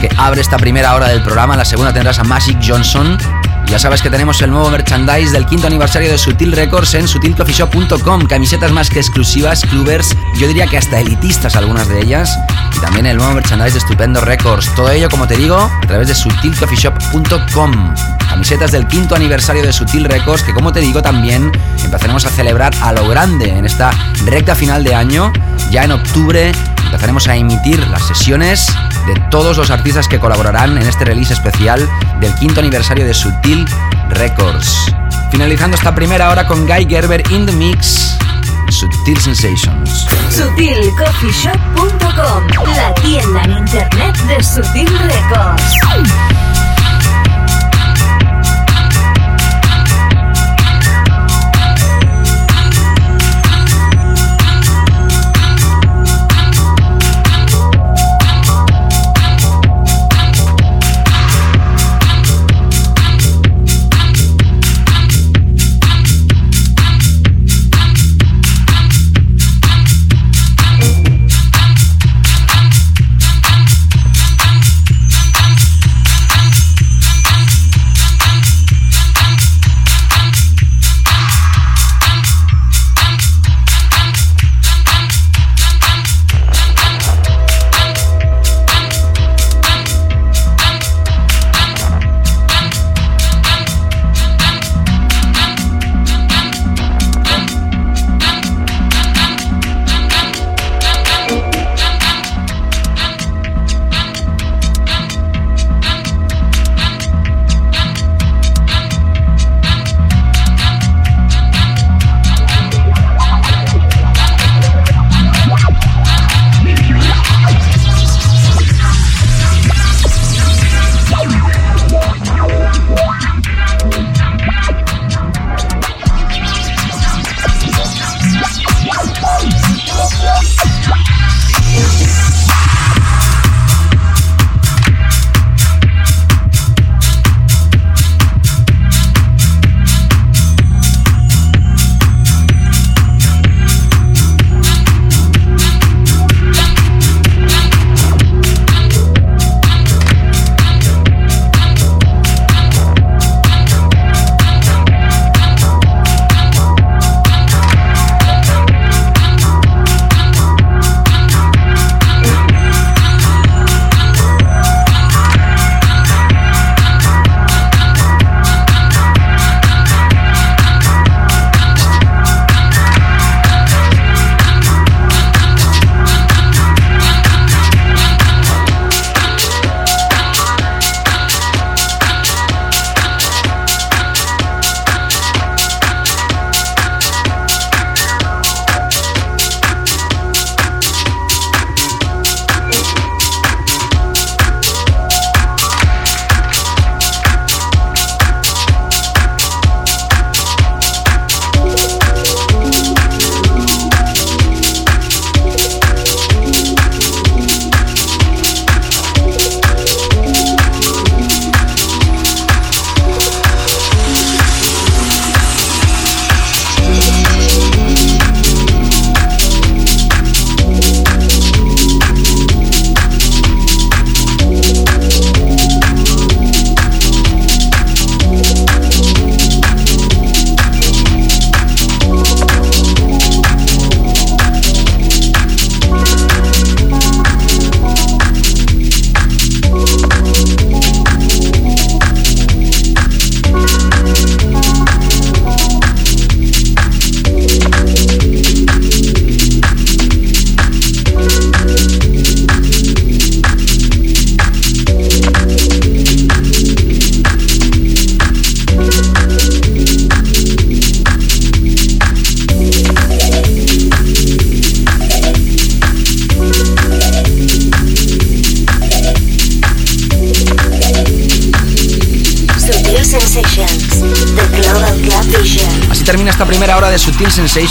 que 0.00 0.08
abre 0.16 0.40
esta 0.40 0.56
primera 0.56 0.94
hora 0.94 1.08
del 1.08 1.22
programa, 1.22 1.56
la 1.56 1.64
segunda 1.64 1.92
tendrás 1.92 2.18
a 2.18 2.24
Magic 2.24 2.58
Johnson, 2.66 3.18
ya 3.66 3.78
sabes 3.78 4.02
que 4.02 4.10
tenemos 4.10 4.42
el 4.42 4.50
nuevo 4.50 4.68
merchandise 4.68 5.32
del 5.32 5.46
quinto 5.46 5.66
aniversario 5.66 6.10
de 6.10 6.18
Sutil 6.18 6.52
Records 6.52 6.92
en 6.92 7.08
sutilcoffeeshop.com. 7.08 8.26
Camisetas 8.26 8.70
más 8.70 8.90
que 8.90 8.98
exclusivas, 8.98 9.62
clubers, 9.62 10.14
yo 10.38 10.46
diría 10.46 10.66
que 10.66 10.76
hasta 10.76 11.00
elitistas 11.00 11.56
algunas 11.56 11.88
de 11.88 12.00
ellas. 12.00 12.38
Y 12.76 12.80
también 12.80 13.06
el 13.06 13.16
nuevo 13.16 13.32
merchandise 13.32 13.72
de 13.72 13.78
Estupendo 13.78 14.20
Records. 14.20 14.74
Todo 14.74 14.90
ello, 14.90 15.08
como 15.08 15.26
te 15.26 15.38
digo, 15.38 15.56
a 15.56 15.86
través 15.86 16.08
de 16.08 16.14
sutilcoffeeshop.com. 16.14 17.94
Camisetas 18.32 18.72
del 18.72 18.88
quinto 18.88 19.14
aniversario 19.14 19.62
de 19.62 19.74
Sutil 19.74 20.06
Records 20.06 20.42
que, 20.42 20.54
como 20.54 20.72
te 20.72 20.80
digo, 20.80 21.02
también 21.02 21.52
empezaremos 21.84 22.24
a 22.24 22.30
celebrar 22.30 22.72
a 22.80 22.94
lo 22.94 23.06
grande 23.06 23.50
en 23.50 23.66
esta 23.66 23.90
recta 24.24 24.54
final 24.54 24.82
de 24.84 24.94
año. 24.94 25.30
Ya 25.70 25.84
en 25.84 25.92
octubre 25.92 26.50
empezaremos 26.86 27.28
a 27.28 27.36
emitir 27.36 27.86
las 27.88 28.06
sesiones 28.06 28.74
de 29.06 29.20
todos 29.30 29.58
los 29.58 29.70
artistas 29.70 30.08
que 30.08 30.18
colaborarán 30.18 30.78
en 30.78 30.88
este 30.88 31.04
release 31.04 31.34
especial 31.34 31.86
del 32.20 32.34
quinto 32.36 32.60
aniversario 32.60 33.04
de 33.04 33.12
Sutil 33.12 33.66
Records. 34.08 34.90
Finalizando 35.30 35.76
esta 35.76 35.94
primera 35.94 36.30
hora 36.30 36.46
con 36.46 36.66
Guy 36.66 36.86
Gerber 36.88 37.22
in 37.30 37.44
the 37.44 37.52
Mix. 37.52 38.16
Sutil 38.70 39.20
Sensations. 39.20 40.06
SutilCoffeeShop.com, 40.30 42.46
la 42.74 42.94
tienda 42.94 43.42
en 43.42 43.58
internet 43.58 44.16
de 44.26 44.42
Sutil 44.42 44.88
Records. 44.88 46.51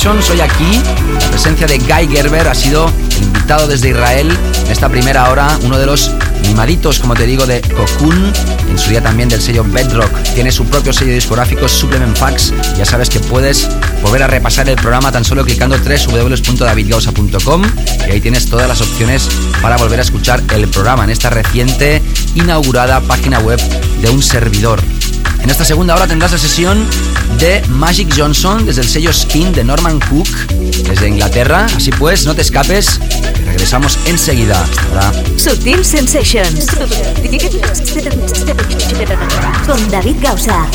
Hoy 0.03 0.41
aquí, 0.41 0.81
la 1.13 1.29
presencia 1.29 1.67
de 1.67 1.77
Guy 1.77 2.07
Gerber 2.07 2.47
ha 2.47 2.55
sido 2.55 2.91
invitado 3.21 3.67
desde 3.67 3.89
Israel. 3.89 4.35
En 4.65 4.71
esta 4.71 4.89
primera 4.89 5.29
hora, 5.29 5.59
uno 5.61 5.77
de 5.77 5.85
los 5.85 6.09
mimaditos, 6.41 6.97
como 6.99 7.13
te 7.13 7.27
digo, 7.27 7.45
de 7.45 7.61
Cocoon. 7.61 8.33
En 8.67 8.79
su 8.79 8.89
día 8.89 9.03
también 9.03 9.29
del 9.29 9.39
sello 9.43 9.63
Bedrock. 9.63 10.11
Tiene 10.33 10.51
su 10.51 10.65
propio 10.65 10.91
sello 10.91 11.13
discográfico, 11.13 11.67
Supplement 11.67 12.17
Fax. 12.17 12.51
Ya 12.79 12.85
sabes 12.85 13.11
que 13.11 13.19
puedes 13.19 13.69
volver 14.01 14.23
a 14.23 14.27
repasar 14.27 14.67
el 14.69 14.75
programa 14.75 15.11
tan 15.11 15.23
solo 15.23 15.45
clicando 15.45 15.77
www.davidgausa.com 15.77 17.61
y 18.07 18.11
ahí 18.11 18.21
tienes 18.21 18.47
todas 18.47 18.67
las 18.67 18.81
opciones 18.81 19.29
para 19.61 19.77
volver 19.77 19.99
a 19.99 20.01
escuchar 20.01 20.41
el 20.55 20.67
programa 20.67 21.03
en 21.03 21.11
esta 21.11 21.29
reciente 21.29 22.01
inaugurada 22.33 23.01
página 23.01 23.37
web 23.37 23.61
de 24.01 24.09
un 24.09 24.23
servidor. 24.23 24.81
En 25.43 25.49
esta 25.49 25.65
segunda 25.65 25.95
hora 25.95 26.07
tendrás 26.07 26.31
la 26.31 26.37
sesión 26.37 26.87
de 27.39 27.61
Magic 27.67 28.13
Johnson 28.15 28.65
desde 28.65 28.81
el 28.81 28.87
sello 28.87 29.11
Skin 29.11 29.51
de 29.51 29.63
Norman 29.63 29.99
Cook 29.99 30.27
desde 30.87 31.07
Inglaterra. 31.07 31.65
Así 31.75 31.91
pues, 31.91 32.25
no 32.25 32.35
te 32.35 32.41
escapes, 32.41 32.99
regresamos 33.45 33.97
enseguida. 34.05 34.63
Hasta 34.63 35.11
Sutil 35.37 35.83
Sensations 35.83 36.67
con 39.65 39.91
David 39.91 40.15
Gausa. 40.21 40.67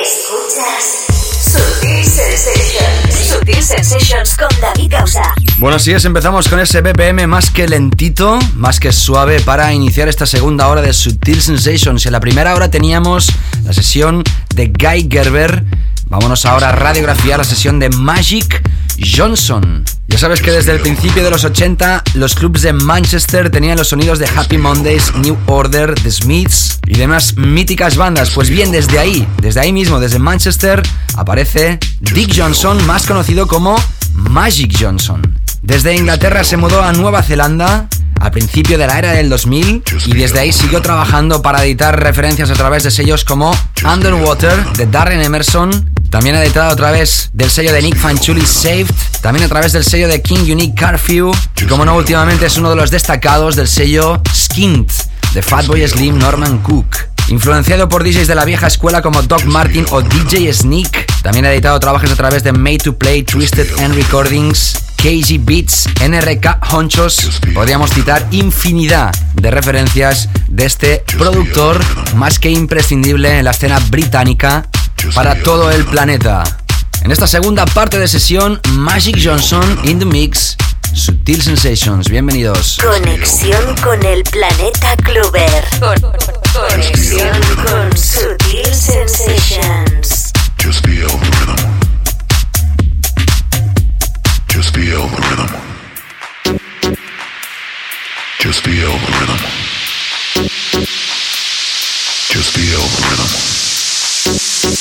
Escuchas 0.00 1.17
Sutil 1.48 2.04
Sensations. 2.04 3.26
Sutil 3.26 3.62
Sensations 3.62 4.36
con 4.36 4.48
David 4.60 4.92
Gausa. 4.92 5.22
Bueno, 5.56 5.76
así 5.76 5.92
es, 5.92 6.04
empezamos 6.04 6.46
con 6.46 6.60
ese 6.60 6.82
BPM 6.82 7.26
más 7.26 7.50
que 7.50 7.66
lentito, 7.66 8.38
más 8.54 8.78
que 8.78 8.92
suave 8.92 9.40
para 9.40 9.72
iniciar 9.72 10.08
esta 10.08 10.26
segunda 10.26 10.68
hora 10.68 10.82
de 10.82 10.92
Sutil 10.92 11.40
Sensations. 11.40 12.04
En 12.04 12.12
la 12.12 12.20
primera 12.20 12.54
hora 12.54 12.70
teníamos 12.70 13.32
la 13.64 13.72
sesión 13.72 14.24
de 14.54 14.66
Guy 14.66 15.08
Gerber. 15.10 15.64
Vámonos 16.08 16.44
ahora 16.44 16.68
a 16.68 16.72
radiografiar 16.72 17.38
la 17.38 17.44
sesión 17.44 17.78
de 17.78 17.88
Magic 17.88 18.62
Johnson. 19.04 19.84
Ya 20.08 20.18
sabes 20.18 20.40
que 20.40 20.50
desde 20.50 20.72
el 20.72 20.80
principio 20.80 21.22
de 21.22 21.30
los 21.30 21.44
80 21.44 22.02
los 22.14 22.34
clubs 22.34 22.62
de 22.62 22.72
Manchester 22.72 23.50
tenían 23.50 23.76
los 23.76 23.88
sonidos 23.88 24.18
de 24.18 24.26
Happy 24.26 24.58
Mondays, 24.58 25.14
New 25.16 25.36
Order, 25.46 25.94
The 25.94 26.10
Smiths 26.10 26.80
y 26.86 26.94
demás 26.96 27.36
míticas 27.36 27.96
bandas. 27.96 28.30
Pues 28.30 28.50
bien, 28.50 28.72
desde 28.72 28.98
ahí, 28.98 29.26
desde 29.40 29.60
ahí 29.60 29.72
mismo, 29.72 30.00
desde 30.00 30.18
Manchester, 30.18 30.82
aparece 31.16 31.78
Dick 32.00 32.32
Johnson, 32.36 32.84
más 32.86 33.06
conocido 33.06 33.46
como 33.46 33.76
Magic 34.14 34.74
Johnson. 34.78 35.20
Desde 35.62 35.94
Inglaterra 35.94 36.44
se 36.44 36.56
mudó 36.56 36.82
a 36.82 36.92
Nueva 36.92 37.22
Zelanda 37.22 37.88
a 38.20 38.30
principio 38.30 38.78
de 38.78 38.86
la 38.86 38.98
era 38.98 39.12
del 39.12 39.28
2000 39.28 39.82
y 40.06 40.14
desde 40.14 40.40
ahí 40.40 40.52
siguió 40.52 40.82
trabajando 40.82 41.42
para 41.42 41.64
editar 41.64 42.00
referencias 42.02 42.50
a 42.50 42.54
través 42.54 42.82
de 42.82 42.90
sellos 42.90 43.24
como 43.24 43.54
Underwater 43.84 44.72
de 44.72 44.86
Darren 44.86 45.20
Emerson, 45.20 45.90
también 46.10 46.36
editado 46.36 46.70
a 46.70 46.76
través 46.76 47.30
del 47.32 47.50
sello 47.50 47.72
de 47.72 47.82
Nick 47.82 47.96
Fanchuli 47.96 48.44
Saved, 48.44 48.90
también 49.20 49.44
a 49.44 49.48
través 49.48 49.72
del 49.72 49.84
sello 49.84 50.08
de 50.08 50.22
King 50.22 50.50
Unique 50.50 50.74
Curfew 50.74 51.32
y 51.60 51.64
como 51.66 51.84
no 51.84 51.96
últimamente 51.96 52.46
es 52.46 52.56
uno 52.56 52.70
de 52.70 52.76
los 52.76 52.90
destacados 52.90 53.56
del 53.56 53.68
sello 53.68 54.20
Skint 54.34 54.90
de 55.34 55.42
Fatboy 55.42 55.86
Slim 55.86 56.18
Norman 56.18 56.58
Cook. 56.58 56.96
Influenciado 57.28 57.88
por 57.90 58.04
DJs 58.04 58.26
de 58.26 58.34
la 58.34 58.46
vieja 58.46 58.68
escuela 58.68 59.02
como 59.02 59.22
Doc 59.22 59.44
Martin 59.44 59.84
o 59.90 60.00
DJ 60.00 60.52
Sneak, 60.52 61.06
también 61.22 61.44
ha 61.44 61.52
editado 61.52 61.78
trabajos 61.78 62.10
a 62.10 62.16
través 62.16 62.42
de 62.42 62.52
Made 62.52 62.78
to 62.78 62.96
Play, 62.96 63.22
Twisted 63.22 63.68
and 63.84 63.94
Recordings, 63.94 64.78
KG 64.96 65.38
Beats, 65.40 65.88
NRK 66.00 66.72
Honchos. 66.72 67.40
Podríamos 67.54 67.90
citar 67.90 68.26
infinidad 68.30 69.14
de 69.34 69.50
referencias 69.50 70.30
de 70.48 70.64
este 70.64 71.04
productor 71.18 71.78
más 72.14 72.38
que 72.38 72.50
imprescindible 72.50 73.38
en 73.38 73.44
la 73.44 73.50
escena 73.50 73.78
británica 73.90 74.66
para 75.14 75.40
todo 75.42 75.70
el 75.70 75.84
planeta. 75.84 76.44
En 77.02 77.12
esta 77.12 77.26
segunda 77.26 77.64
parte 77.66 77.98
de 77.98 78.08
sesión, 78.08 78.60
Magic 78.70 79.18
Johnson 79.22 79.78
in 79.84 79.98
the 79.98 80.04
Mix, 80.04 80.56
Sutil 80.94 81.42
Sensations. 81.42 82.08
Bienvenidos. 82.08 82.78
Conexión 82.82 83.76
con 83.76 84.04
el 84.04 84.22
planeta 84.24 84.96
Clover. 85.04 85.64
Conexión 86.52 87.40
con 87.64 87.96
Sutil 87.96 88.74
Sensations. 88.74 90.32
Just 90.62 90.84
feel 90.84 91.08
the 91.08 91.30
rhythm. 91.40 91.56
Just 94.48 94.74
feel 94.74 95.08
the 95.08 95.16
rhythm. 95.28 95.48
Just 98.40 98.60
feel 98.64 98.90
the 98.90 99.12
rhythm. 99.20 99.38
Just 102.28 102.50
feel 102.50 102.80
the 102.80 103.02
rhythm. 103.10 104.77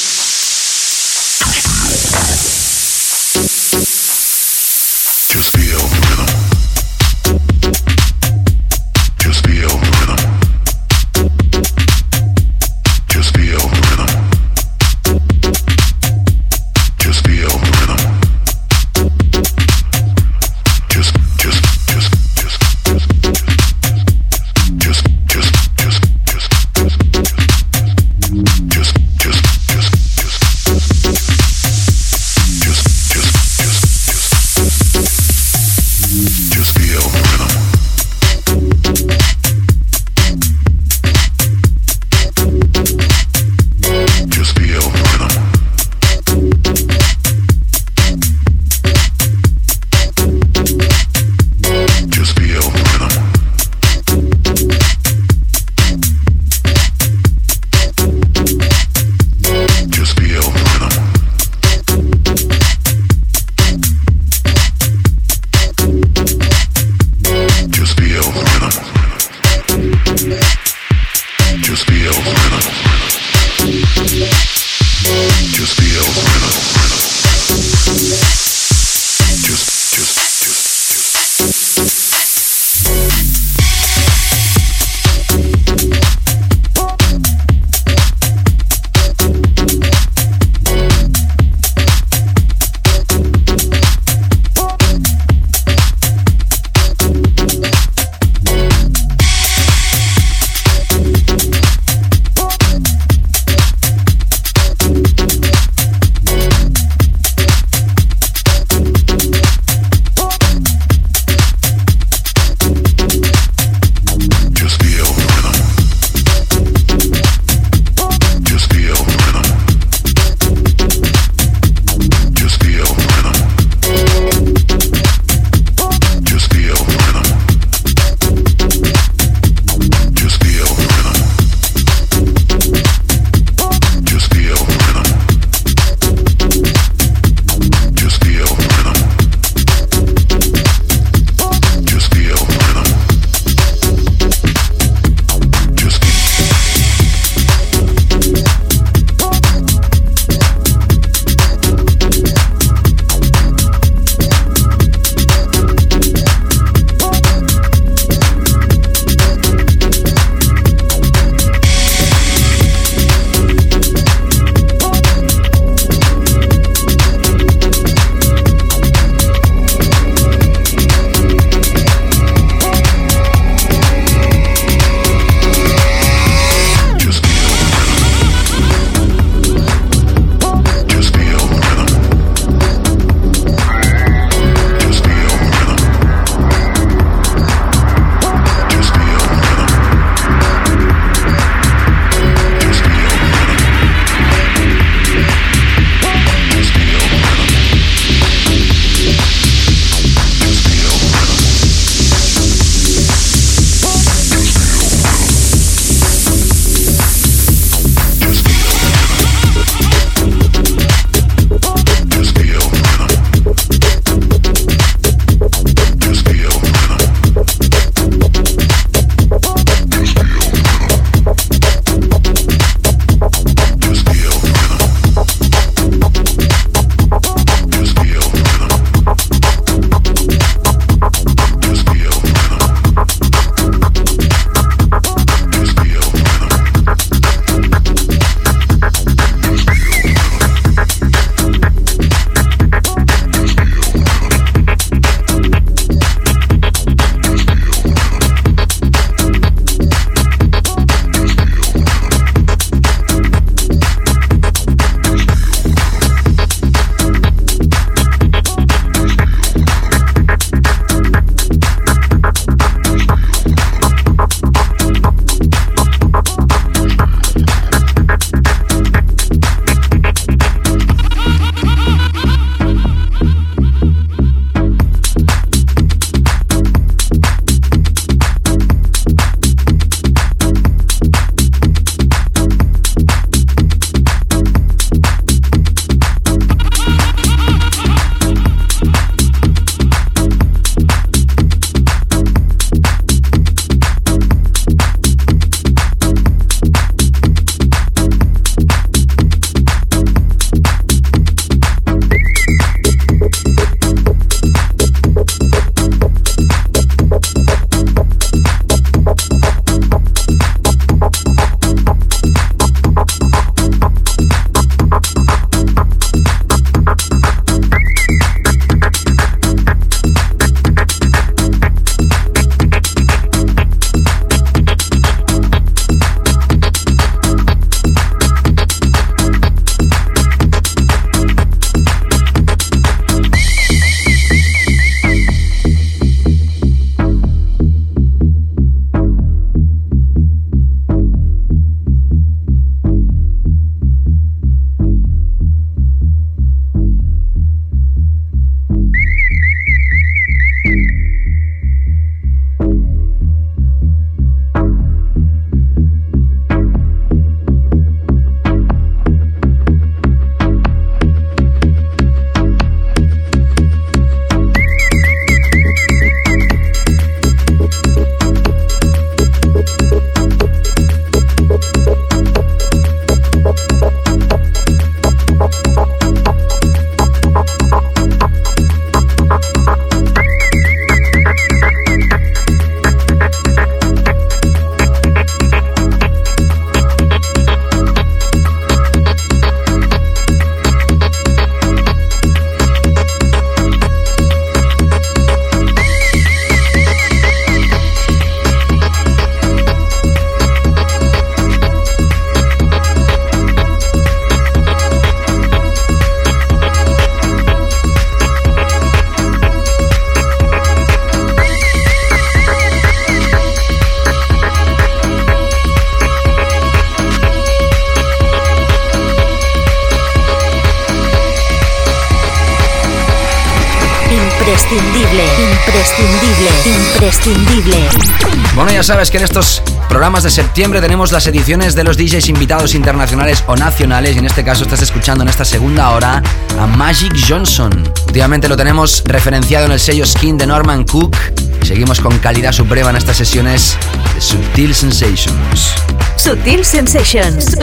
Sabes 428.87 429.11
que 429.11 429.17
en 429.17 429.25
estos 429.25 429.61
programas 429.89 430.23
de 430.23 430.31
septiembre 430.31 430.79
tenemos 430.79 431.11
las 431.11 431.27
ediciones 431.27 431.75
de 431.75 431.83
los 431.83 431.97
DJs 431.97 432.29
invitados 432.29 432.73
internacionales 432.73 433.43
o 433.45 433.57
nacionales 433.57 434.15
y 434.15 434.19
en 434.19 434.25
este 434.25 434.45
caso 434.45 434.63
estás 434.63 434.81
escuchando 434.81 435.23
en 435.23 435.27
esta 435.27 435.43
segunda 435.43 435.89
hora 435.89 436.23
a 436.57 436.67
Magic 436.67 437.13
Johnson. 437.27 437.83
Últimamente 438.05 438.47
lo 438.47 438.55
tenemos 438.55 439.03
referenciado 439.05 439.65
en 439.65 439.73
el 439.73 439.81
sello 439.81 440.05
Skin 440.05 440.37
de 440.37 440.47
Norman 440.47 440.85
Cook 440.85 441.17
seguimos 441.63 441.99
con 441.99 442.17
calidad 442.19 442.53
suprema 442.53 442.91
en 442.91 442.95
estas 442.95 443.17
sesiones 443.17 443.75
de 444.15 444.21
Subtil 444.21 444.73
Sensations. 444.73 445.73
Sutil 446.15 446.63
Sensations. 446.63 447.57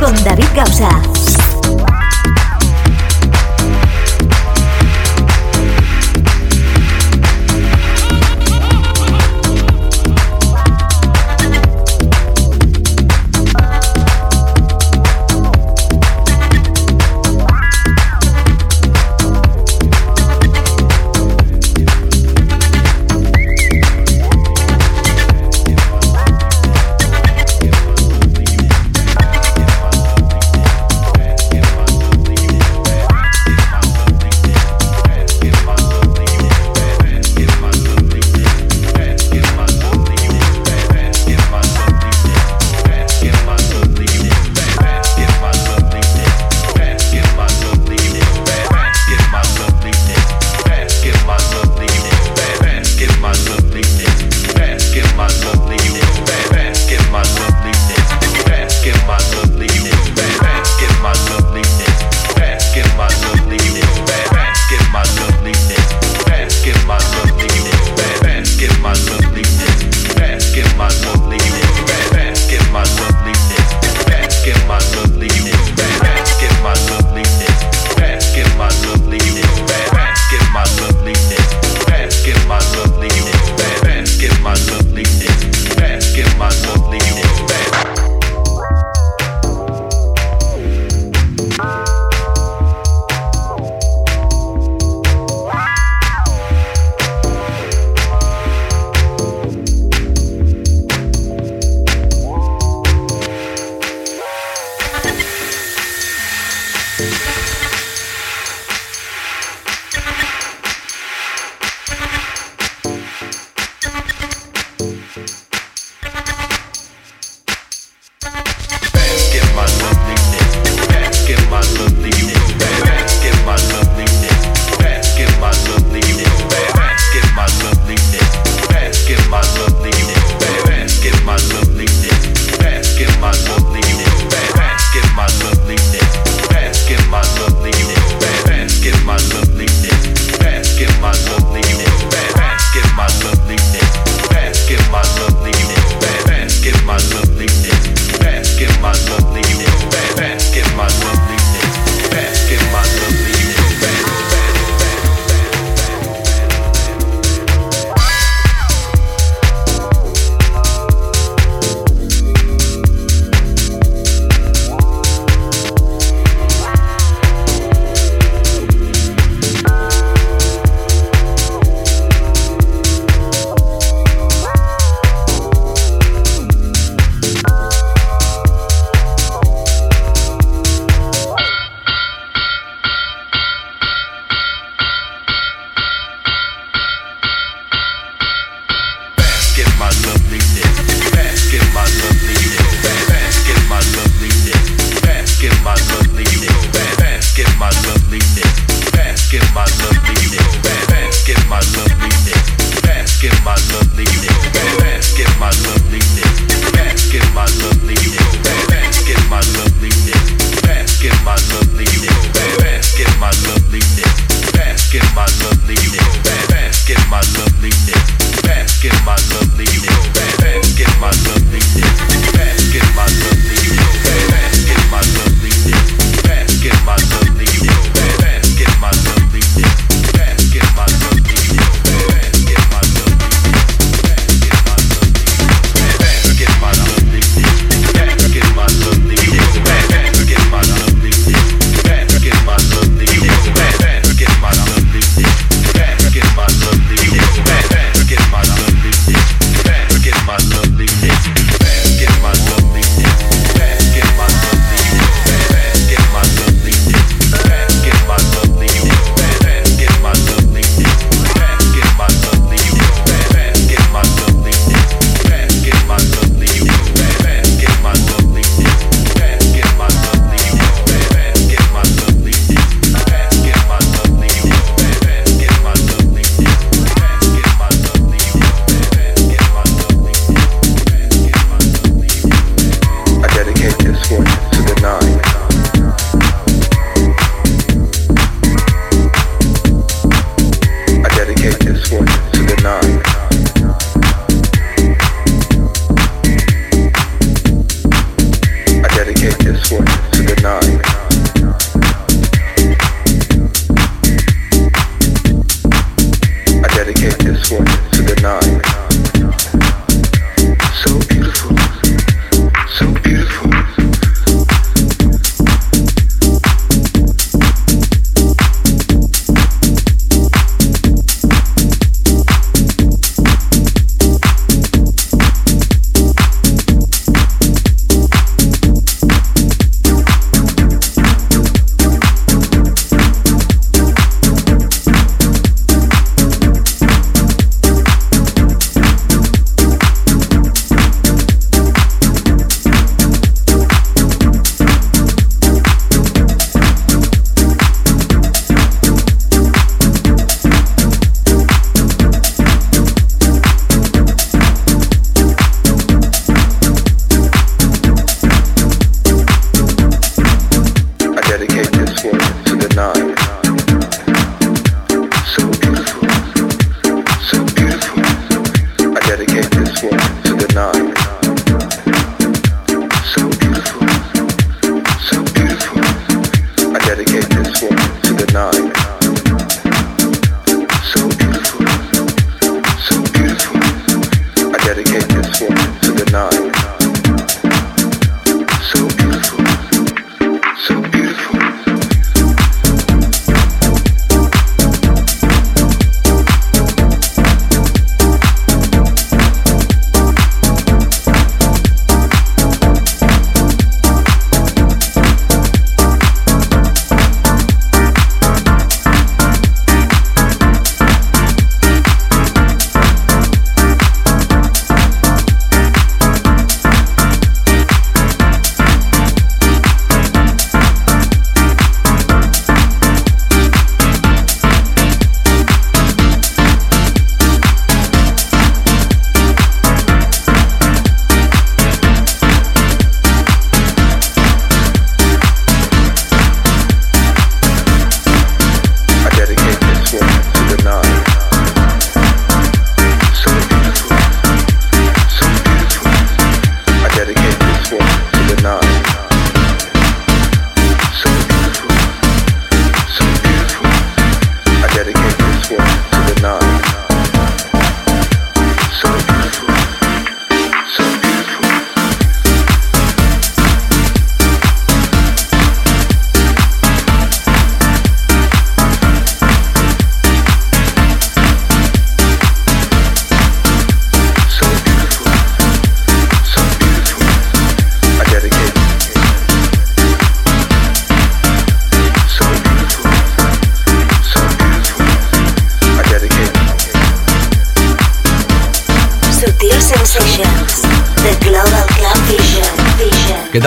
Con 0.00 0.24
David 0.24 0.46
Gausa. 0.54 1.19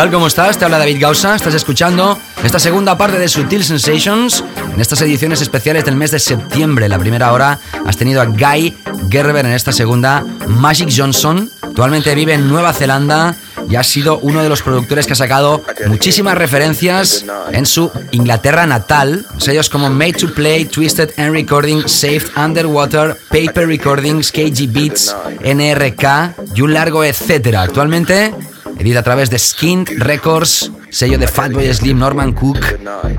Tal? 0.04 0.12
¿Cómo 0.12 0.28
estás? 0.28 0.58
Te 0.58 0.66
habla 0.66 0.80
David 0.80 0.98
Gausa. 1.00 1.34
Estás 1.34 1.54
escuchando 1.54 2.18
esta 2.44 2.60
segunda 2.60 2.98
parte 2.98 3.18
de 3.18 3.30
Sutil 3.30 3.64
Sensations. 3.64 4.44
En 4.74 4.82
estas 4.82 5.02
ediciones 5.02 5.40
especiales 5.40 5.86
del 5.86 5.96
mes 5.96 6.12
de 6.12 6.20
septiembre, 6.20 6.90
la 6.90 7.00
primera 7.00 7.32
hora, 7.32 7.58
has 7.86 7.96
tenido 7.96 8.22
a 8.22 8.26
Guy 8.26 8.76
Gerber 9.10 9.46
en 9.46 9.54
esta 9.54 9.72
segunda. 9.72 10.26
Magic 10.48 10.90
Johnson, 10.94 11.50
actualmente 11.62 12.16
vive 12.16 12.34
en 12.34 12.50
Nueva 12.50 12.74
Zelanda 12.74 13.36
y 13.70 13.78
ha 13.78 13.84
sido 13.84 14.20
uno 14.20 14.44
de 14.44 14.50
los 14.50 14.62
productores 14.62 15.08
que 15.08 15.14
ha 15.14 15.16
sacado 15.16 15.64
muchísimas 15.88 16.38
referencias 16.38 17.24
en 17.54 17.66
su 17.66 17.90
Inglaterra 18.12 18.66
natal. 18.66 19.26
Sellos 19.38 19.70
como 19.70 19.90
Made 19.90 20.14
to 20.14 20.34
Play, 20.34 20.66
Twisted 20.66 21.12
and 21.18 21.32
Recording, 21.32 21.88
Saved 21.88 22.36
Underwater, 22.36 23.16
Paper 23.30 23.68
Recordings, 23.68 24.34
KG 24.34 24.68
Beats, 24.70 25.16
NRK 25.44 26.56
y 26.56 26.62
un 26.62 26.74
largo 26.74 27.06
etcétera. 27.06 27.62
Actualmente 27.62 28.34
edita 28.78 29.00
a 29.00 29.04
través 29.04 29.30
de 29.30 29.40
Skin 29.40 29.86
Records, 29.86 30.72
sello 30.90 31.18
de 31.18 31.28
Fatboy 31.28 31.74
Slim 31.74 32.00
Norman 32.00 32.34
Cook. 32.34 32.60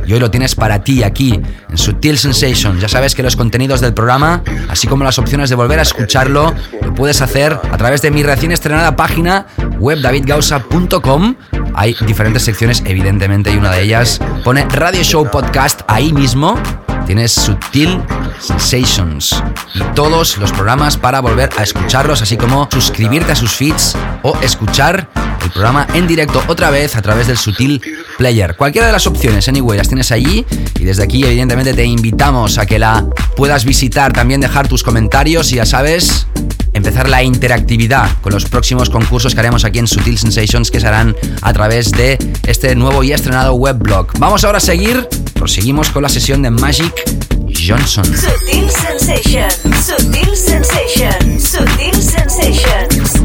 Y 0.07 0.13
hoy 0.13 0.21
lo 0.21 0.31
tienes 0.31 0.55
para 0.55 0.83
ti 0.83 1.03
aquí, 1.03 1.41
en 1.71 1.79
Sutil 1.79 2.19
Sensation. 2.19 2.79
Ya 2.81 2.89
sabes 2.89 3.15
que 3.15 3.23
los 3.23 3.37
contenidos 3.37 3.81
del 3.81 3.95
programa, 3.95 4.43
así 4.69 4.87
como 4.87 5.05
las 5.05 5.19
opciones 5.19 5.51
de 5.51 5.57
volver 5.57 5.79
a 5.79 5.83
escucharlo, 5.83 6.55
lo 6.83 6.95
puedes 6.95 7.21
hacer 7.23 7.53
a 7.53 7.77
través 7.77 8.03
de 8.03 8.11
mi 8.11 8.23
recién 8.23 8.53
estrenada 8.53 8.97
página 8.97 9.47
web 9.79 10.01
davidgausa.com. 10.01 11.37
Hay 11.75 11.97
diferentes 12.07 12.43
secciones, 12.43 12.83
evidentemente, 12.87 13.53
y 13.53 13.57
una 13.57 13.73
de 13.73 13.83
ellas 13.83 14.21
pone 14.45 14.65
Radio 14.67 15.03
Show 15.03 15.29
Podcast 15.31 15.81
ahí 15.89 16.13
mismo. 16.13 16.59
Tienes 17.07 17.33
Sutil 17.33 18.01
Sensations 18.41 19.43
y 19.75 19.81
todos 19.95 20.39
los 20.39 20.53
programas 20.53 20.97
para 20.97 21.21
volver 21.21 21.51
a 21.57 21.63
escucharlos, 21.63 22.23
así 22.23 22.37
como 22.37 22.69
suscribirte 22.73 23.33
a 23.33 23.37
sus 23.37 23.53
feeds 23.53 23.97
o 24.23 24.37
escuchar 24.39 25.09
el 25.43 25.51
programa 25.51 25.87
en 25.93 26.07
directo 26.07 26.43
otra 26.49 26.71
vez 26.71 26.97
a 26.97 27.03
través 27.03 27.27
del 27.27 27.37
Sutil 27.37 27.83
Player. 28.17 28.57
Cualquiera 28.57 28.87
de 28.87 28.93
las 28.93 29.07
opciones, 29.07 29.47
anyway, 29.49 29.77
las 29.77 29.89
tienes 29.89 30.11
allí 30.13 30.47
y 30.79 30.85
desde 30.85 31.05
aquí 31.05 31.25
evidentemente 31.25 31.75
te 31.75 31.85
invitamos 31.85 32.59
a 32.59 32.67
que 32.67 32.79
la 32.79 33.05
puedas 33.37 33.65
visitar, 33.65 34.13
también 34.13 34.41
dejar 34.41 34.69
tus 34.69 34.83
comentarios 34.83 35.53
y 35.53 35.57
ya 35.57 35.67
sabes, 35.67 36.27
empezar 36.73 37.09
la 37.09 37.23
interactividad 37.23 38.11
con 38.21 38.33
los 38.33 38.47
próximos 38.47 38.91
concursos 38.91 39.35
que 39.35 39.41
haremos 39.41 39.65
aquí 39.65 39.79
en 39.79 39.87
Sutil 39.87 40.19
Sensations 40.19 40.71
que 40.71 40.81
se 40.81 40.87
harán 40.87 41.15
a 41.43 41.53
través 41.53 41.91
de 41.93 42.19
este 42.47 42.75
nuevo 42.75 43.03
y 43.03 43.13
estrenado 43.13 43.55
webblog. 43.55 44.19
Vamos 44.19 44.45
ahora 44.45 44.59
a 44.59 44.61
seguir, 44.61 45.09
proseguimos 45.45 45.91
con 45.91 46.03
la 46.03 46.09
sesión 46.09 46.41
de 46.41 46.51
Magic 46.51 46.91
Johnson. 47.53 48.03
Sutil 48.07 48.71
Sensations, 48.71 49.85
Sutil 49.85 50.35
Sensations, 50.35 51.49
Sutil 51.51 52.03
Sensations. 52.03 53.24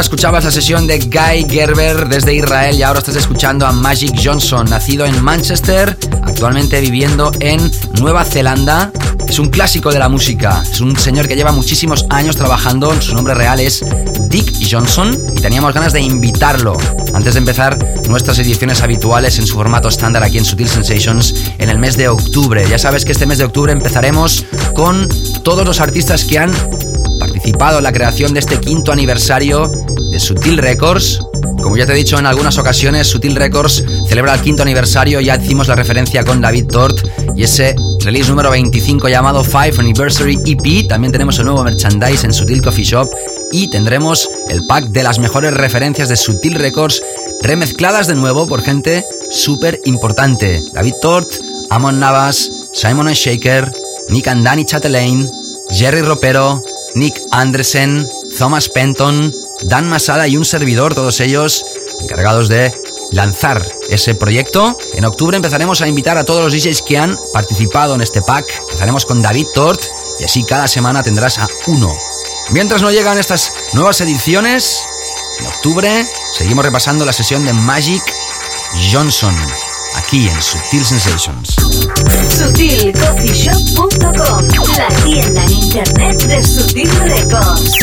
Hora 0.00 0.06
escuchabas 0.06 0.44
la 0.44 0.50
sesión 0.50 0.86
de 0.86 0.98
Guy 0.98 1.46
Gerber 1.46 2.08
desde 2.08 2.32
Israel 2.32 2.74
y 2.74 2.82
ahora 2.82 3.00
estás 3.00 3.16
escuchando 3.16 3.66
a 3.66 3.72
Magic 3.72 4.18
Johnson, 4.24 4.64
nacido 4.70 5.04
en 5.04 5.22
Manchester, 5.22 5.94
actualmente 6.22 6.80
viviendo 6.80 7.30
en 7.40 7.70
Nueva 8.00 8.24
Zelanda. 8.24 8.92
Es 9.28 9.38
un 9.38 9.50
clásico 9.50 9.92
de 9.92 9.98
la 9.98 10.08
música, 10.08 10.62
es 10.62 10.80
un 10.80 10.96
señor 10.98 11.28
que 11.28 11.36
lleva 11.36 11.52
muchísimos 11.52 12.06
años 12.08 12.36
trabajando, 12.36 12.98
su 13.02 13.14
nombre 13.14 13.34
real 13.34 13.60
es 13.60 13.84
Dick 14.30 14.50
Johnson 14.70 15.14
y 15.36 15.40
teníamos 15.42 15.74
ganas 15.74 15.92
de 15.92 16.00
invitarlo 16.00 16.78
antes 17.12 17.34
de 17.34 17.40
empezar 17.40 17.78
nuestras 18.08 18.38
ediciones 18.38 18.80
habituales 18.80 19.38
en 19.38 19.46
su 19.46 19.54
formato 19.54 19.88
estándar 19.88 20.22
aquí 20.22 20.38
en 20.38 20.46
Sutil 20.46 20.68
Sensations 20.68 21.34
en 21.58 21.68
el 21.68 21.78
mes 21.78 21.98
de 21.98 22.08
octubre. 22.08 22.66
Ya 22.70 22.78
sabes 22.78 23.04
que 23.04 23.12
este 23.12 23.26
mes 23.26 23.36
de 23.36 23.44
octubre 23.44 23.70
empezaremos 23.70 24.46
con 24.74 25.06
todos 25.42 25.66
los 25.66 25.78
artistas 25.78 26.24
que 26.24 26.38
han 26.38 26.52
participado 27.18 27.78
en 27.78 27.84
la 27.84 27.92
creación 27.92 28.32
de 28.32 28.40
este 28.40 28.58
quinto 28.58 28.92
aniversario 28.92 29.70
Sutil 30.20 30.58
Records. 30.58 31.20
Como 31.62 31.76
ya 31.76 31.86
te 31.86 31.92
he 31.92 31.96
dicho 31.96 32.18
en 32.18 32.26
algunas 32.26 32.58
ocasiones, 32.58 33.06
Sutil 33.06 33.34
Records 33.34 33.82
celebra 34.08 34.34
el 34.34 34.40
quinto 34.40 34.62
aniversario, 34.62 35.20
ya 35.20 35.36
hicimos 35.36 35.68
la 35.68 35.74
referencia 35.74 36.24
con 36.24 36.40
David 36.40 36.66
Tort 36.66 36.98
y 37.34 37.42
ese 37.42 37.74
release 38.04 38.28
número 38.28 38.50
25 38.50 39.08
llamado 39.08 39.42
Five 39.42 39.74
Anniversary 39.78 40.38
EP. 40.44 40.86
También 40.88 41.12
tenemos 41.12 41.38
el 41.38 41.46
nuevo 41.46 41.64
merchandise 41.64 42.24
en 42.24 42.34
Sutil 42.34 42.62
Coffee 42.62 42.84
Shop 42.84 43.08
y 43.50 43.68
tendremos 43.68 44.28
el 44.50 44.64
pack 44.66 44.86
de 44.86 45.02
las 45.02 45.18
mejores 45.18 45.54
referencias 45.54 46.08
de 46.08 46.16
Sutil 46.16 46.54
Records 46.54 47.02
remezcladas 47.42 48.06
de 48.06 48.14
nuevo 48.14 48.46
por 48.46 48.62
gente 48.62 49.04
súper 49.30 49.80
importante. 49.86 50.60
David 50.74 50.94
Tort, 51.00 51.28
Amon 51.70 51.98
Navas, 51.98 52.68
Simon 52.74 53.08
Shaker, 53.08 53.72
Nick 54.10 54.28
and 54.28 54.44
Danny 54.44 54.64
Chatelain, 54.64 55.28
Jerry 55.70 56.02
Ropero, 56.02 56.62
Nick 56.94 57.14
Andresen, 57.30 58.06
Thomas 58.38 58.68
Penton, 58.68 59.32
Dan 59.70 59.88
Masada 59.88 60.26
y 60.26 60.36
un 60.36 60.44
servidor, 60.44 60.96
todos 60.96 61.20
ellos 61.20 61.64
encargados 62.00 62.48
de 62.48 62.74
lanzar 63.12 63.64
ese 63.88 64.16
proyecto. 64.16 64.76
En 64.94 65.04
octubre 65.04 65.36
empezaremos 65.36 65.80
a 65.80 65.86
invitar 65.86 66.18
a 66.18 66.24
todos 66.24 66.42
los 66.42 66.52
DJs 66.52 66.82
que 66.82 66.98
han 66.98 67.16
participado 67.32 67.94
en 67.94 68.00
este 68.00 68.20
pack. 68.20 68.46
Empezaremos 68.62 69.06
con 69.06 69.22
David 69.22 69.46
Tort 69.54 69.80
y 70.18 70.24
así 70.24 70.42
cada 70.42 70.66
semana 70.66 71.04
tendrás 71.04 71.38
a 71.38 71.46
uno. 71.68 71.96
Mientras 72.50 72.82
no 72.82 72.90
llegan 72.90 73.16
estas 73.16 73.52
nuevas 73.72 74.00
ediciones, 74.00 74.82
en 75.38 75.46
octubre 75.46 76.04
seguimos 76.36 76.64
repasando 76.64 77.06
la 77.06 77.12
sesión 77.12 77.44
de 77.44 77.52
Magic 77.52 78.02
Johnson 78.92 79.36
aquí 79.94 80.28
en 80.28 80.42
Sutil 80.42 80.84
Sensations. 80.84 81.54
SutilCoffeeShop.com, 82.28 84.48
la 84.76 84.88
tienda 85.04 85.44
en 85.44 85.52
internet 85.52 86.20
de 86.24 86.42
Sutil 86.42 86.90
Records. 87.02 87.78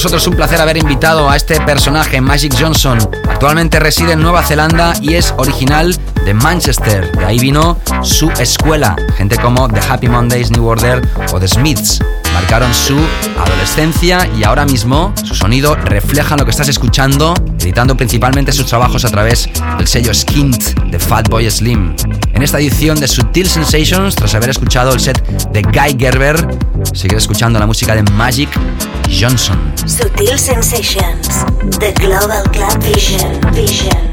Nosotros 0.00 0.26
un 0.28 0.34
placer 0.34 0.58
haber 0.58 0.78
invitado 0.78 1.28
a 1.28 1.36
este 1.36 1.60
personaje, 1.60 2.22
Magic 2.22 2.54
Johnson. 2.58 2.98
Actualmente 3.28 3.78
reside 3.78 4.12
en 4.12 4.22
Nueva 4.22 4.42
Zelanda 4.42 4.94
y 5.02 5.12
es 5.12 5.34
original 5.36 5.94
de 6.24 6.32
Manchester. 6.32 7.14
De 7.18 7.26
ahí 7.26 7.38
vino 7.38 7.78
su 8.00 8.30
escuela. 8.38 8.96
Gente 9.18 9.36
como 9.36 9.68
The 9.68 9.80
Happy 9.86 10.08
Mondays, 10.08 10.50
New 10.52 10.64
Order 10.64 11.06
o 11.34 11.38
The 11.38 11.46
Smiths 11.46 12.00
marcaron 12.32 12.72
su 12.72 12.96
adolescencia 13.44 14.26
y 14.38 14.42
ahora 14.42 14.64
mismo 14.64 15.12
su 15.22 15.34
sonido 15.34 15.74
refleja 15.74 16.34
lo 16.34 16.46
que 16.46 16.52
estás 16.52 16.68
escuchando, 16.68 17.34
editando 17.60 17.94
principalmente 17.94 18.52
sus 18.52 18.64
trabajos 18.64 19.04
a 19.04 19.10
través 19.10 19.50
del 19.76 19.86
sello 19.86 20.14
Skint 20.14 20.80
de 20.90 20.98
Fatboy 20.98 21.50
Slim. 21.50 21.94
En 22.32 22.42
esta 22.42 22.58
edición 22.58 22.98
de 22.98 23.06
Sutil 23.06 23.50
Sensations, 23.50 24.14
tras 24.14 24.34
haber 24.34 24.48
escuchado 24.48 24.94
el 24.94 25.00
set 25.00 25.22
de 25.52 25.60
Guy 25.60 25.98
Gerber, 25.98 26.58
sigue 26.94 27.16
escuchando 27.16 27.58
la 27.58 27.66
música 27.66 27.94
de 27.94 28.02
Magic 28.12 28.48
Johnson. 29.20 29.69
Sutil 30.00 30.38
Sensations, 30.38 31.28
The 31.76 31.92
Global 32.00 32.42
Club 32.54 32.82
Vision. 32.82 33.38
Vision. 33.52 34.09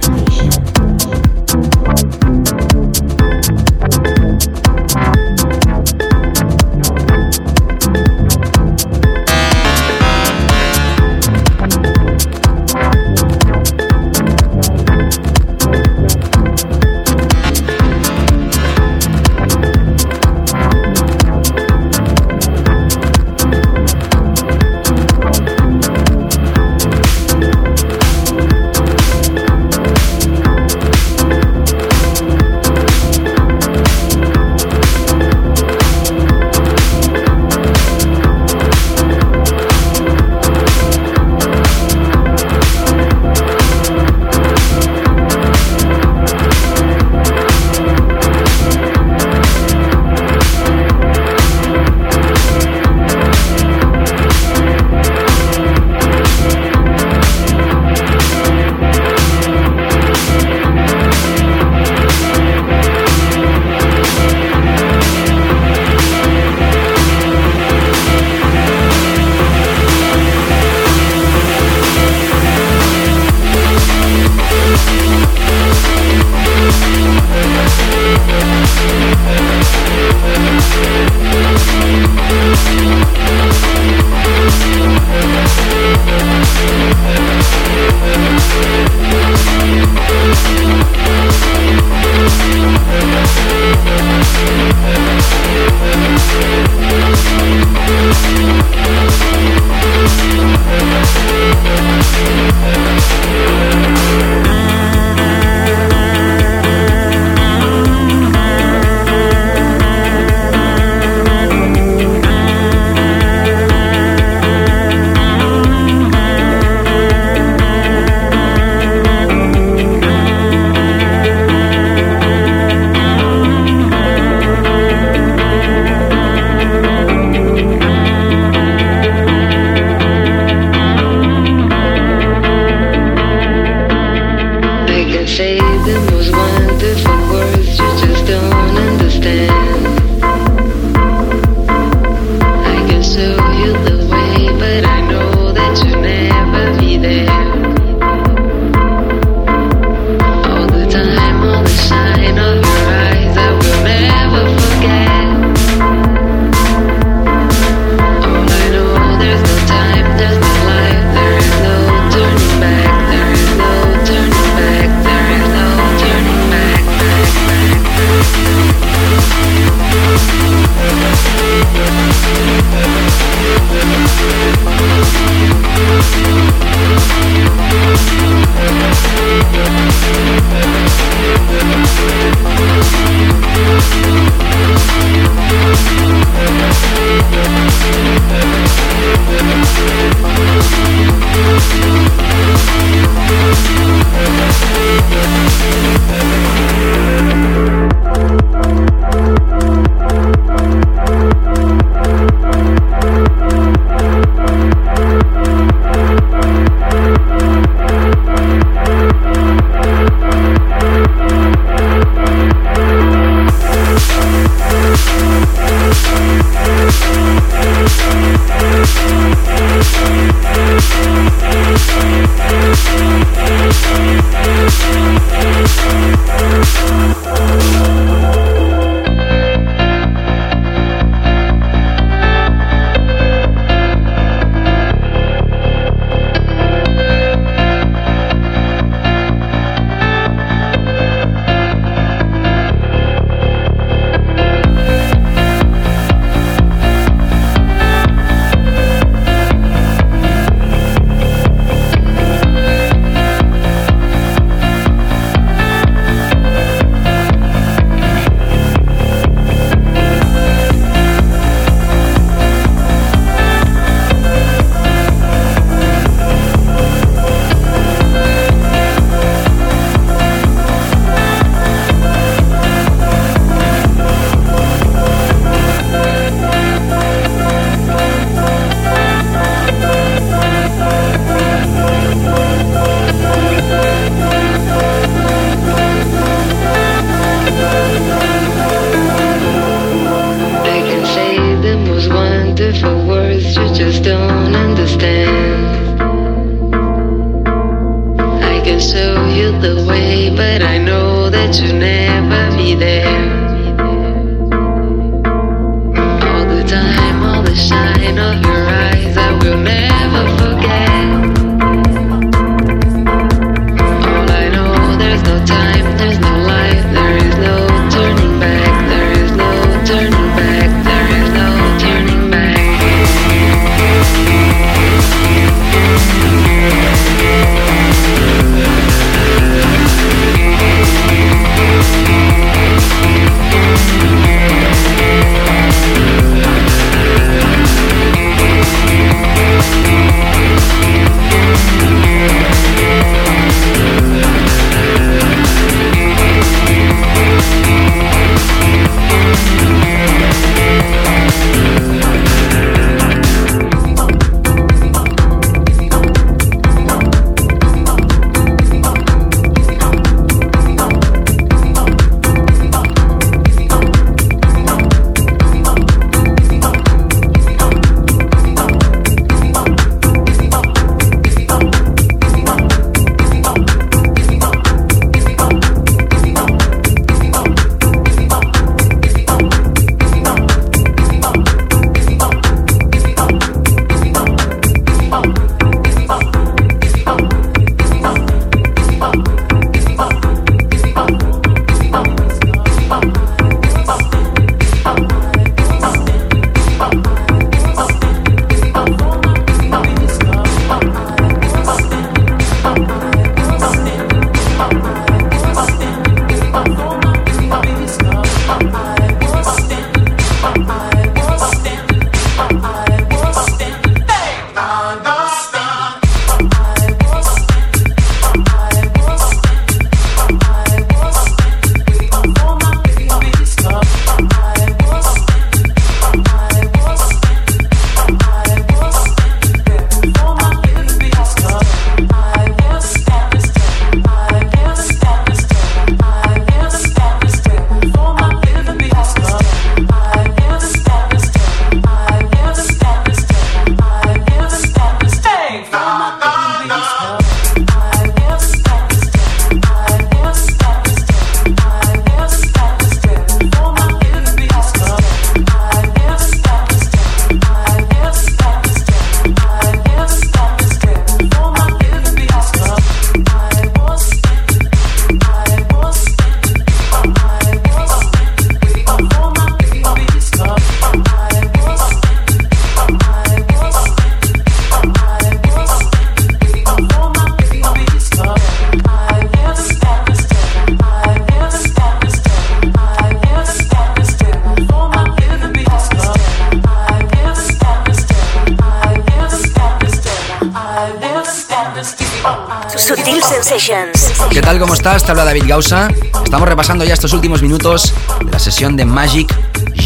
¿Qué 494.29 494.41
tal? 494.41 494.59
¿Cómo 494.59 494.73
estás? 494.73 495.05
Te 495.05 495.11
habla 495.11 495.23
David 495.23 495.45
Gausa. 495.47 495.87
Estamos 496.21 496.49
repasando 496.49 496.83
ya 496.83 496.93
estos 496.93 497.13
últimos 497.13 497.41
minutos 497.41 497.93
de 498.19 498.29
la 498.29 498.39
sesión 498.39 498.75
de 498.75 498.83
Magic 498.83 499.33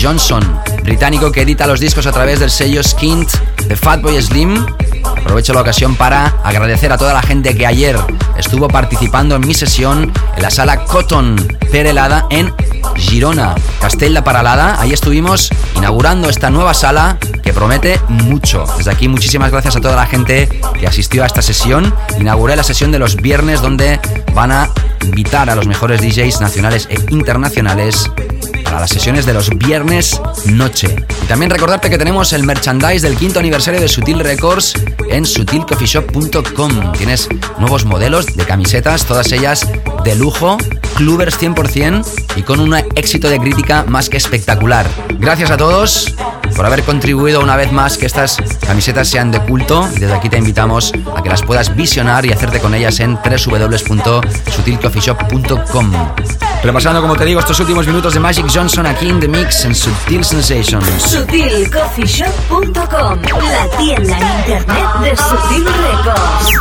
Johnson, 0.01 0.41
británico 0.81 1.31
que 1.31 1.43
edita 1.43 1.67
los 1.67 1.79
discos 1.79 2.07
a 2.07 2.11
través 2.11 2.39
del 2.39 2.49
sello 2.49 2.81
Skint 2.81 3.29
de 3.67 3.75
Fatboy 3.75 4.19
Slim. 4.19 4.65
Aprovecho 5.05 5.53
la 5.53 5.61
ocasión 5.61 5.95
para 5.95 6.39
agradecer 6.43 6.91
a 6.91 6.97
toda 6.97 7.13
la 7.13 7.21
gente 7.21 7.55
que 7.55 7.67
ayer 7.67 7.99
estuvo 8.35 8.67
participando 8.67 9.35
en 9.35 9.45
mi 9.45 9.53
sesión 9.53 10.11
en 10.35 10.41
la 10.41 10.49
sala 10.49 10.83
Cotton 10.85 11.35
Perelada 11.71 12.25
en 12.31 12.51
Girona, 12.95 13.53
Castell 13.79 14.15
de 14.15 14.23
Paralada. 14.23 14.81
Ahí 14.81 14.91
estuvimos 14.91 15.51
inaugurando 15.75 16.29
esta 16.29 16.49
nueva 16.49 16.73
sala 16.73 17.19
que 17.43 17.53
promete 17.53 17.99
mucho. 18.07 18.65
Desde 18.77 18.91
aquí 18.91 19.07
muchísimas 19.07 19.51
gracias 19.51 19.75
a 19.75 19.81
toda 19.81 19.95
la 19.95 20.05
gente 20.05 20.47
que 20.79 20.87
asistió 20.87 21.23
a 21.23 21.25
esta 21.25 21.41
sesión. 21.41 21.93
Inauguré 22.19 22.55
la 22.55 22.63
sesión 22.63 22.91
de 22.91 22.99
los 22.99 23.15
viernes 23.15 23.61
donde 23.61 23.99
van 24.33 24.51
a 24.51 24.69
invitar 25.03 25.49
a 25.49 25.55
los 25.55 25.67
mejores 25.67 26.01
DJs 26.01 26.41
nacionales 26.41 26.87
e 26.89 26.95
internacionales 27.11 28.09
para 28.71 28.83
las 28.83 28.91
sesiones 28.91 29.25
de 29.25 29.33
los 29.33 29.49
viernes 29.49 30.21
noche. 30.45 30.95
Y 31.23 31.25
también 31.25 31.51
recordarte 31.51 31.89
que 31.89 31.97
tenemos 31.97 32.31
el 32.31 32.43
merchandise 32.43 33.05
del 33.05 33.17
quinto 33.17 33.39
aniversario 33.39 33.81
de 33.81 33.89
Sutil 33.89 34.21
Records 34.21 34.75
en 35.09 35.25
sutilcoffeeshop.com. 35.25 36.93
Tienes 36.93 37.27
nuevos 37.59 37.83
modelos 37.83 38.27
de 38.27 38.45
camisetas, 38.45 39.03
todas 39.03 39.29
ellas 39.33 39.69
de 40.05 40.15
lujo, 40.15 40.57
clubers 40.95 41.37
100% 41.37 42.05
y 42.37 42.43
con 42.43 42.61
un 42.61 42.73
éxito 42.95 43.27
de 43.27 43.39
crítica 43.39 43.83
más 43.89 44.07
que 44.07 44.15
espectacular. 44.15 44.87
Gracias 45.19 45.51
a 45.51 45.57
todos 45.57 46.15
por 46.55 46.65
haber 46.65 46.83
contribuido 46.83 47.41
una 47.41 47.57
vez 47.57 47.73
más 47.73 47.97
que 47.97 48.05
estas 48.05 48.37
camisetas 48.65 49.09
sean 49.09 49.31
de 49.31 49.41
culto. 49.41 49.85
Desde 49.99 50.13
aquí 50.13 50.29
te 50.29 50.37
invitamos 50.37 50.93
a 51.13 51.21
que 51.21 51.27
las 51.27 51.41
puedas 51.41 51.75
visionar 51.75 52.25
y 52.25 52.31
hacerte 52.31 52.61
con 52.61 52.73
ellas 52.73 53.01
en 53.01 53.15
www.sutilcoffeeshop.com. 53.15 55.91
Repasando, 56.63 57.01
como 57.01 57.15
te 57.15 57.25
digo, 57.25 57.39
estos 57.39 57.59
últimos 57.59 57.87
minutos 57.87 58.13
de 58.13 58.19
Magic 58.19 58.45
Johnson 58.53 58.85
aquí 58.85 59.09
en 59.09 59.19
The 59.19 59.27
Mix 59.27 59.65
en 59.65 59.73
Sutil 59.73 60.23
Sensations. 60.23 61.01
SutilCoffeeShop.com, 61.01 63.19
la 63.41 63.67
tienda 63.77 64.15
en 64.17 64.27
internet 64.39 64.85
de 65.01 65.17
Sutil 65.17 65.65
Records. 65.65 66.51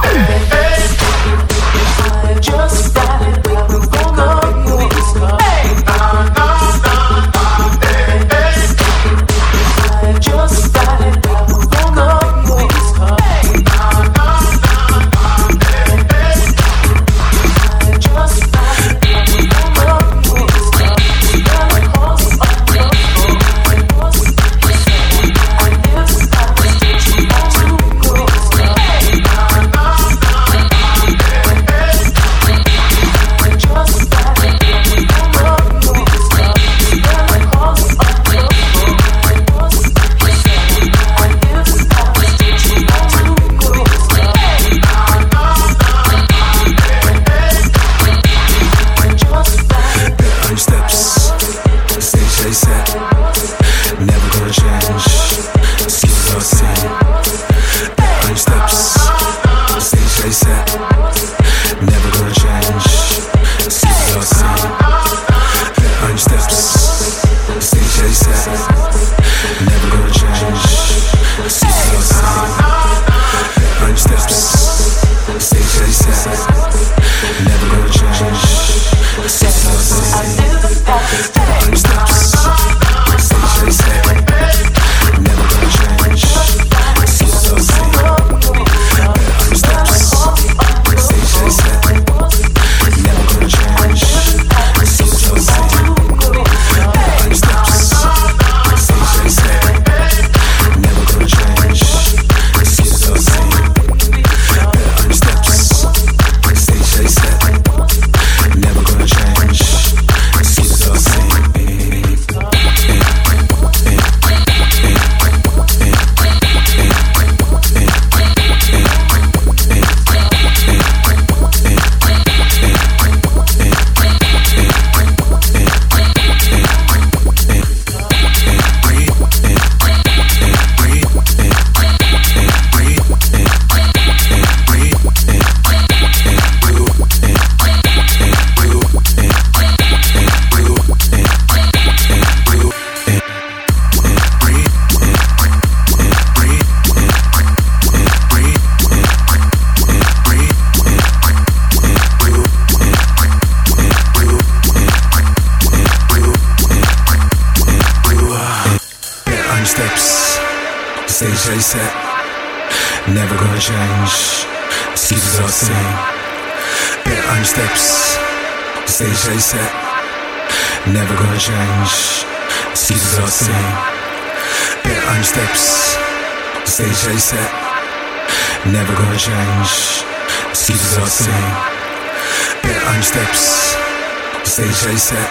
They 184.83 184.97
set, 184.97 185.31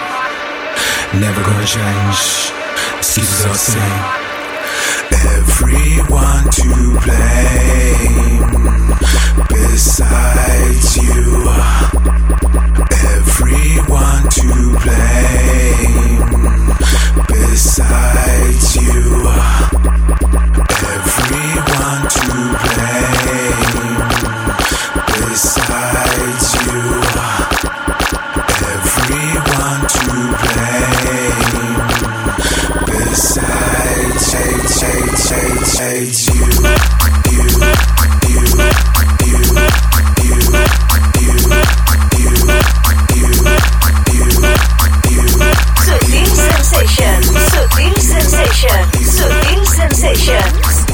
never 1.16 1.42
gonna 1.42 1.66
change. 1.66 2.52
Keepers 3.02 3.46
are 3.46 3.50
the 3.50 3.58
same. 3.58 4.04
Everyone 5.38 6.46
to 6.52 6.70
blame 7.02 8.30
besides 9.50 10.98
you. 10.98 11.50
Everyone 13.18 14.30
to 14.30 14.54
blame 14.84 16.20
besides 17.28 18.76
you. 18.76 19.02
Everyone 20.94 22.04
to 22.16 22.30
blame 22.62 23.10
besides 25.18 26.50
you. 26.68 27.69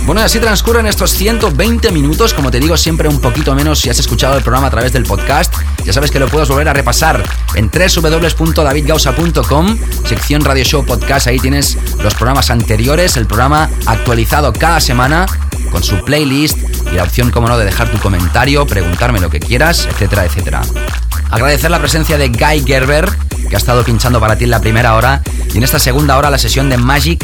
Bueno, 0.05 0.21
así 0.21 0.39
transcurren 0.39 0.85
estos 0.85 1.11
120 1.11 1.91
minutos, 1.91 2.33
como 2.33 2.51
te 2.51 2.59
digo, 2.59 2.77
siempre 2.77 3.09
un 3.09 3.19
poquito 3.19 3.55
menos 3.55 3.79
si 3.79 3.89
has 3.89 3.99
escuchado 3.99 4.37
el 4.37 4.43
programa 4.43 4.67
a 4.67 4.71
través 4.71 4.93
del 4.93 5.03
podcast. 5.03 5.53
Ya 5.85 5.93
sabes 5.93 6.09
que 6.09 6.19
lo 6.19 6.27
puedes 6.27 6.49
volver 6.49 6.67
a 6.67 6.73
repasar 6.73 7.23
en 7.53 7.69
www.davidgausa.com, 7.69 9.77
sección 10.03 10.43
Radio 10.43 10.63
Show 10.63 10.83
Podcast. 10.83 11.27
Ahí 11.27 11.37
tienes 11.37 11.77
los 12.01 12.15
programas 12.15 12.49
anteriores, 12.49 13.17
el 13.17 13.27
programa 13.27 13.69
actualizado 13.85 14.51
cada 14.51 14.79
semana 14.79 15.27
con 15.71 15.83
su 15.83 16.03
playlist 16.03 16.57
y 16.91 16.95
la 16.95 17.03
opción, 17.03 17.29
como 17.29 17.47
no, 17.47 17.59
de 17.59 17.65
dejar 17.65 17.91
tu 17.91 17.99
comentario, 17.99 18.65
preguntarme 18.65 19.19
lo 19.19 19.29
que 19.29 19.39
quieras, 19.39 19.85
etcétera, 19.85 20.25
etcétera. 20.25 20.63
Agradecer 21.29 21.69
la 21.69 21.79
presencia 21.79 22.17
de 22.17 22.29
Guy 22.29 22.63
Gerber, 22.65 23.07
que 23.47 23.55
ha 23.55 23.59
estado 23.59 23.83
pinchando 23.83 24.19
para 24.19 24.35
ti 24.37 24.45
en 24.45 24.51
la 24.51 24.61
primera 24.61 24.95
hora, 24.95 25.21
y 25.53 25.57
en 25.57 25.63
esta 25.63 25.77
segunda 25.77 26.17
hora 26.17 26.31
la 26.31 26.39
sesión 26.39 26.67
de 26.67 26.77
Magic 26.77 27.23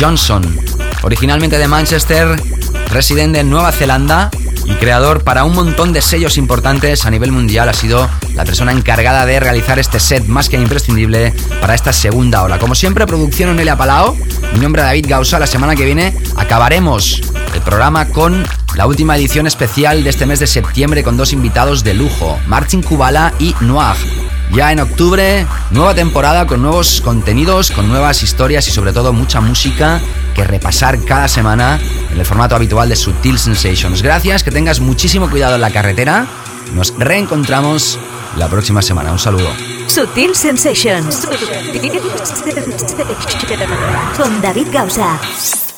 Johnson, 0.00 0.58
originalmente 1.02 1.58
de 1.58 1.68
Manchester, 1.68 2.42
residente 2.90 3.38
en 3.38 3.50
Nueva 3.50 3.70
Zelanda 3.70 4.32
y 4.64 4.74
creador 4.74 5.24
para 5.24 5.44
un 5.44 5.54
montón 5.54 5.92
de 5.92 6.02
sellos 6.02 6.38
importantes 6.38 7.04
a 7.04 7.10
nivel 7.10 7.32
mundial, 7.32 7.68
ha 7.68 7.72
sido 7.72 8.08
la 8.34 8.44
persona 8.44 8.72
encargada 8.72 9.26
de 9.26 9.40
realizar 9.40 9.78
este 9.78 10.00
set 10.00 10.26
más 10.26 10.48
que 10.48 10.56
imprescindible 10.56 11.32
para 11.60 11.74
esta 11.74 11.92
segunda 11.92 12.42
hora. 12.42 12.58
Como 12.58 12.74
siempre, 12.74 13.06
producción 13.06 13.50
Onelia 13.50 13.76
Palao, 13.76 14.16
mi 14.52 14.60
nombre 14.60 14.82
es 14.82 14.86
David 14.86 15.06
Gausa, 15.08 15.38
la 15.38 15.46
semana 15.46 15.76
que 15.76 15.84
viene 15.84 16.16
acabaremos 16.36 17.20
el 17.54 17.60
programa 17.62 18.08
con 18.08 18.44
la 18.74 18.86
última 18.86 19.16
edición 19.16 19.46
especial 19.46 20.04
de 20.04 20.10
este 20.10 20.26
mes 20.26 20.40
de 20.40 20.46
septiembre 20.46 21.02
con 21.02 21.16
dos 21.16 21.32
invitados 21.32 21.82
de 21.84 21.94
lujo, 21.94 22.38
Martin 22.46 22.82
Kubala 22.82 23.32
y 23.38 23.54
Noir. 23.60 24.19
Ya 24.52 24.72
en 24.72 24.80
octubre, 24.80 25.46
nueva 25.70 25.94
temporada 25.94 26.46
con 26.46 26.60
nuevos 26.60 27.00
contenidos, 27.00 27.70
con 27.70 27.88
nuevas 27.88 28.22
historias 28.24 28.66
y 28.66 28.72
sobre 28.72 28.92
todo 28.92 29.12
mucha 29.12 29.40
música 29.40 30.00
que 30.34 30.42
repasar 30.42 31.04
cada 31.04 31.28
semana 31.28 31.78
en 32.12 32.18
el 32.18 32.26
formato 32.26 32.56
habitual 32.56 32.88
de 32.88 32.96
Sutil 32.96 33.38
Sensations. 33.38 34.02
Gracias, 34.02 34.42
que 34.42 34.50
tengas 34.50 34.80
muchísimo 34.80 35.30
cuidado 35.30 35.54
en 35.54 35.60
la 35.60 35.70
carretera. 35.70 36.26
Nos 36.74 36.94
reencontramos 36.98 37.98
la 38.36 38.48
próxima 38.48 38.82
semana. 38.82 39.12
Un 39.12 39.20
saludo. 39.20 39.50
Sutil 39.86 40.34
Sensations. 40.34 41.28
Con 44.16 44.40
David 44.42 44.66
Gausa. 44.72 45.69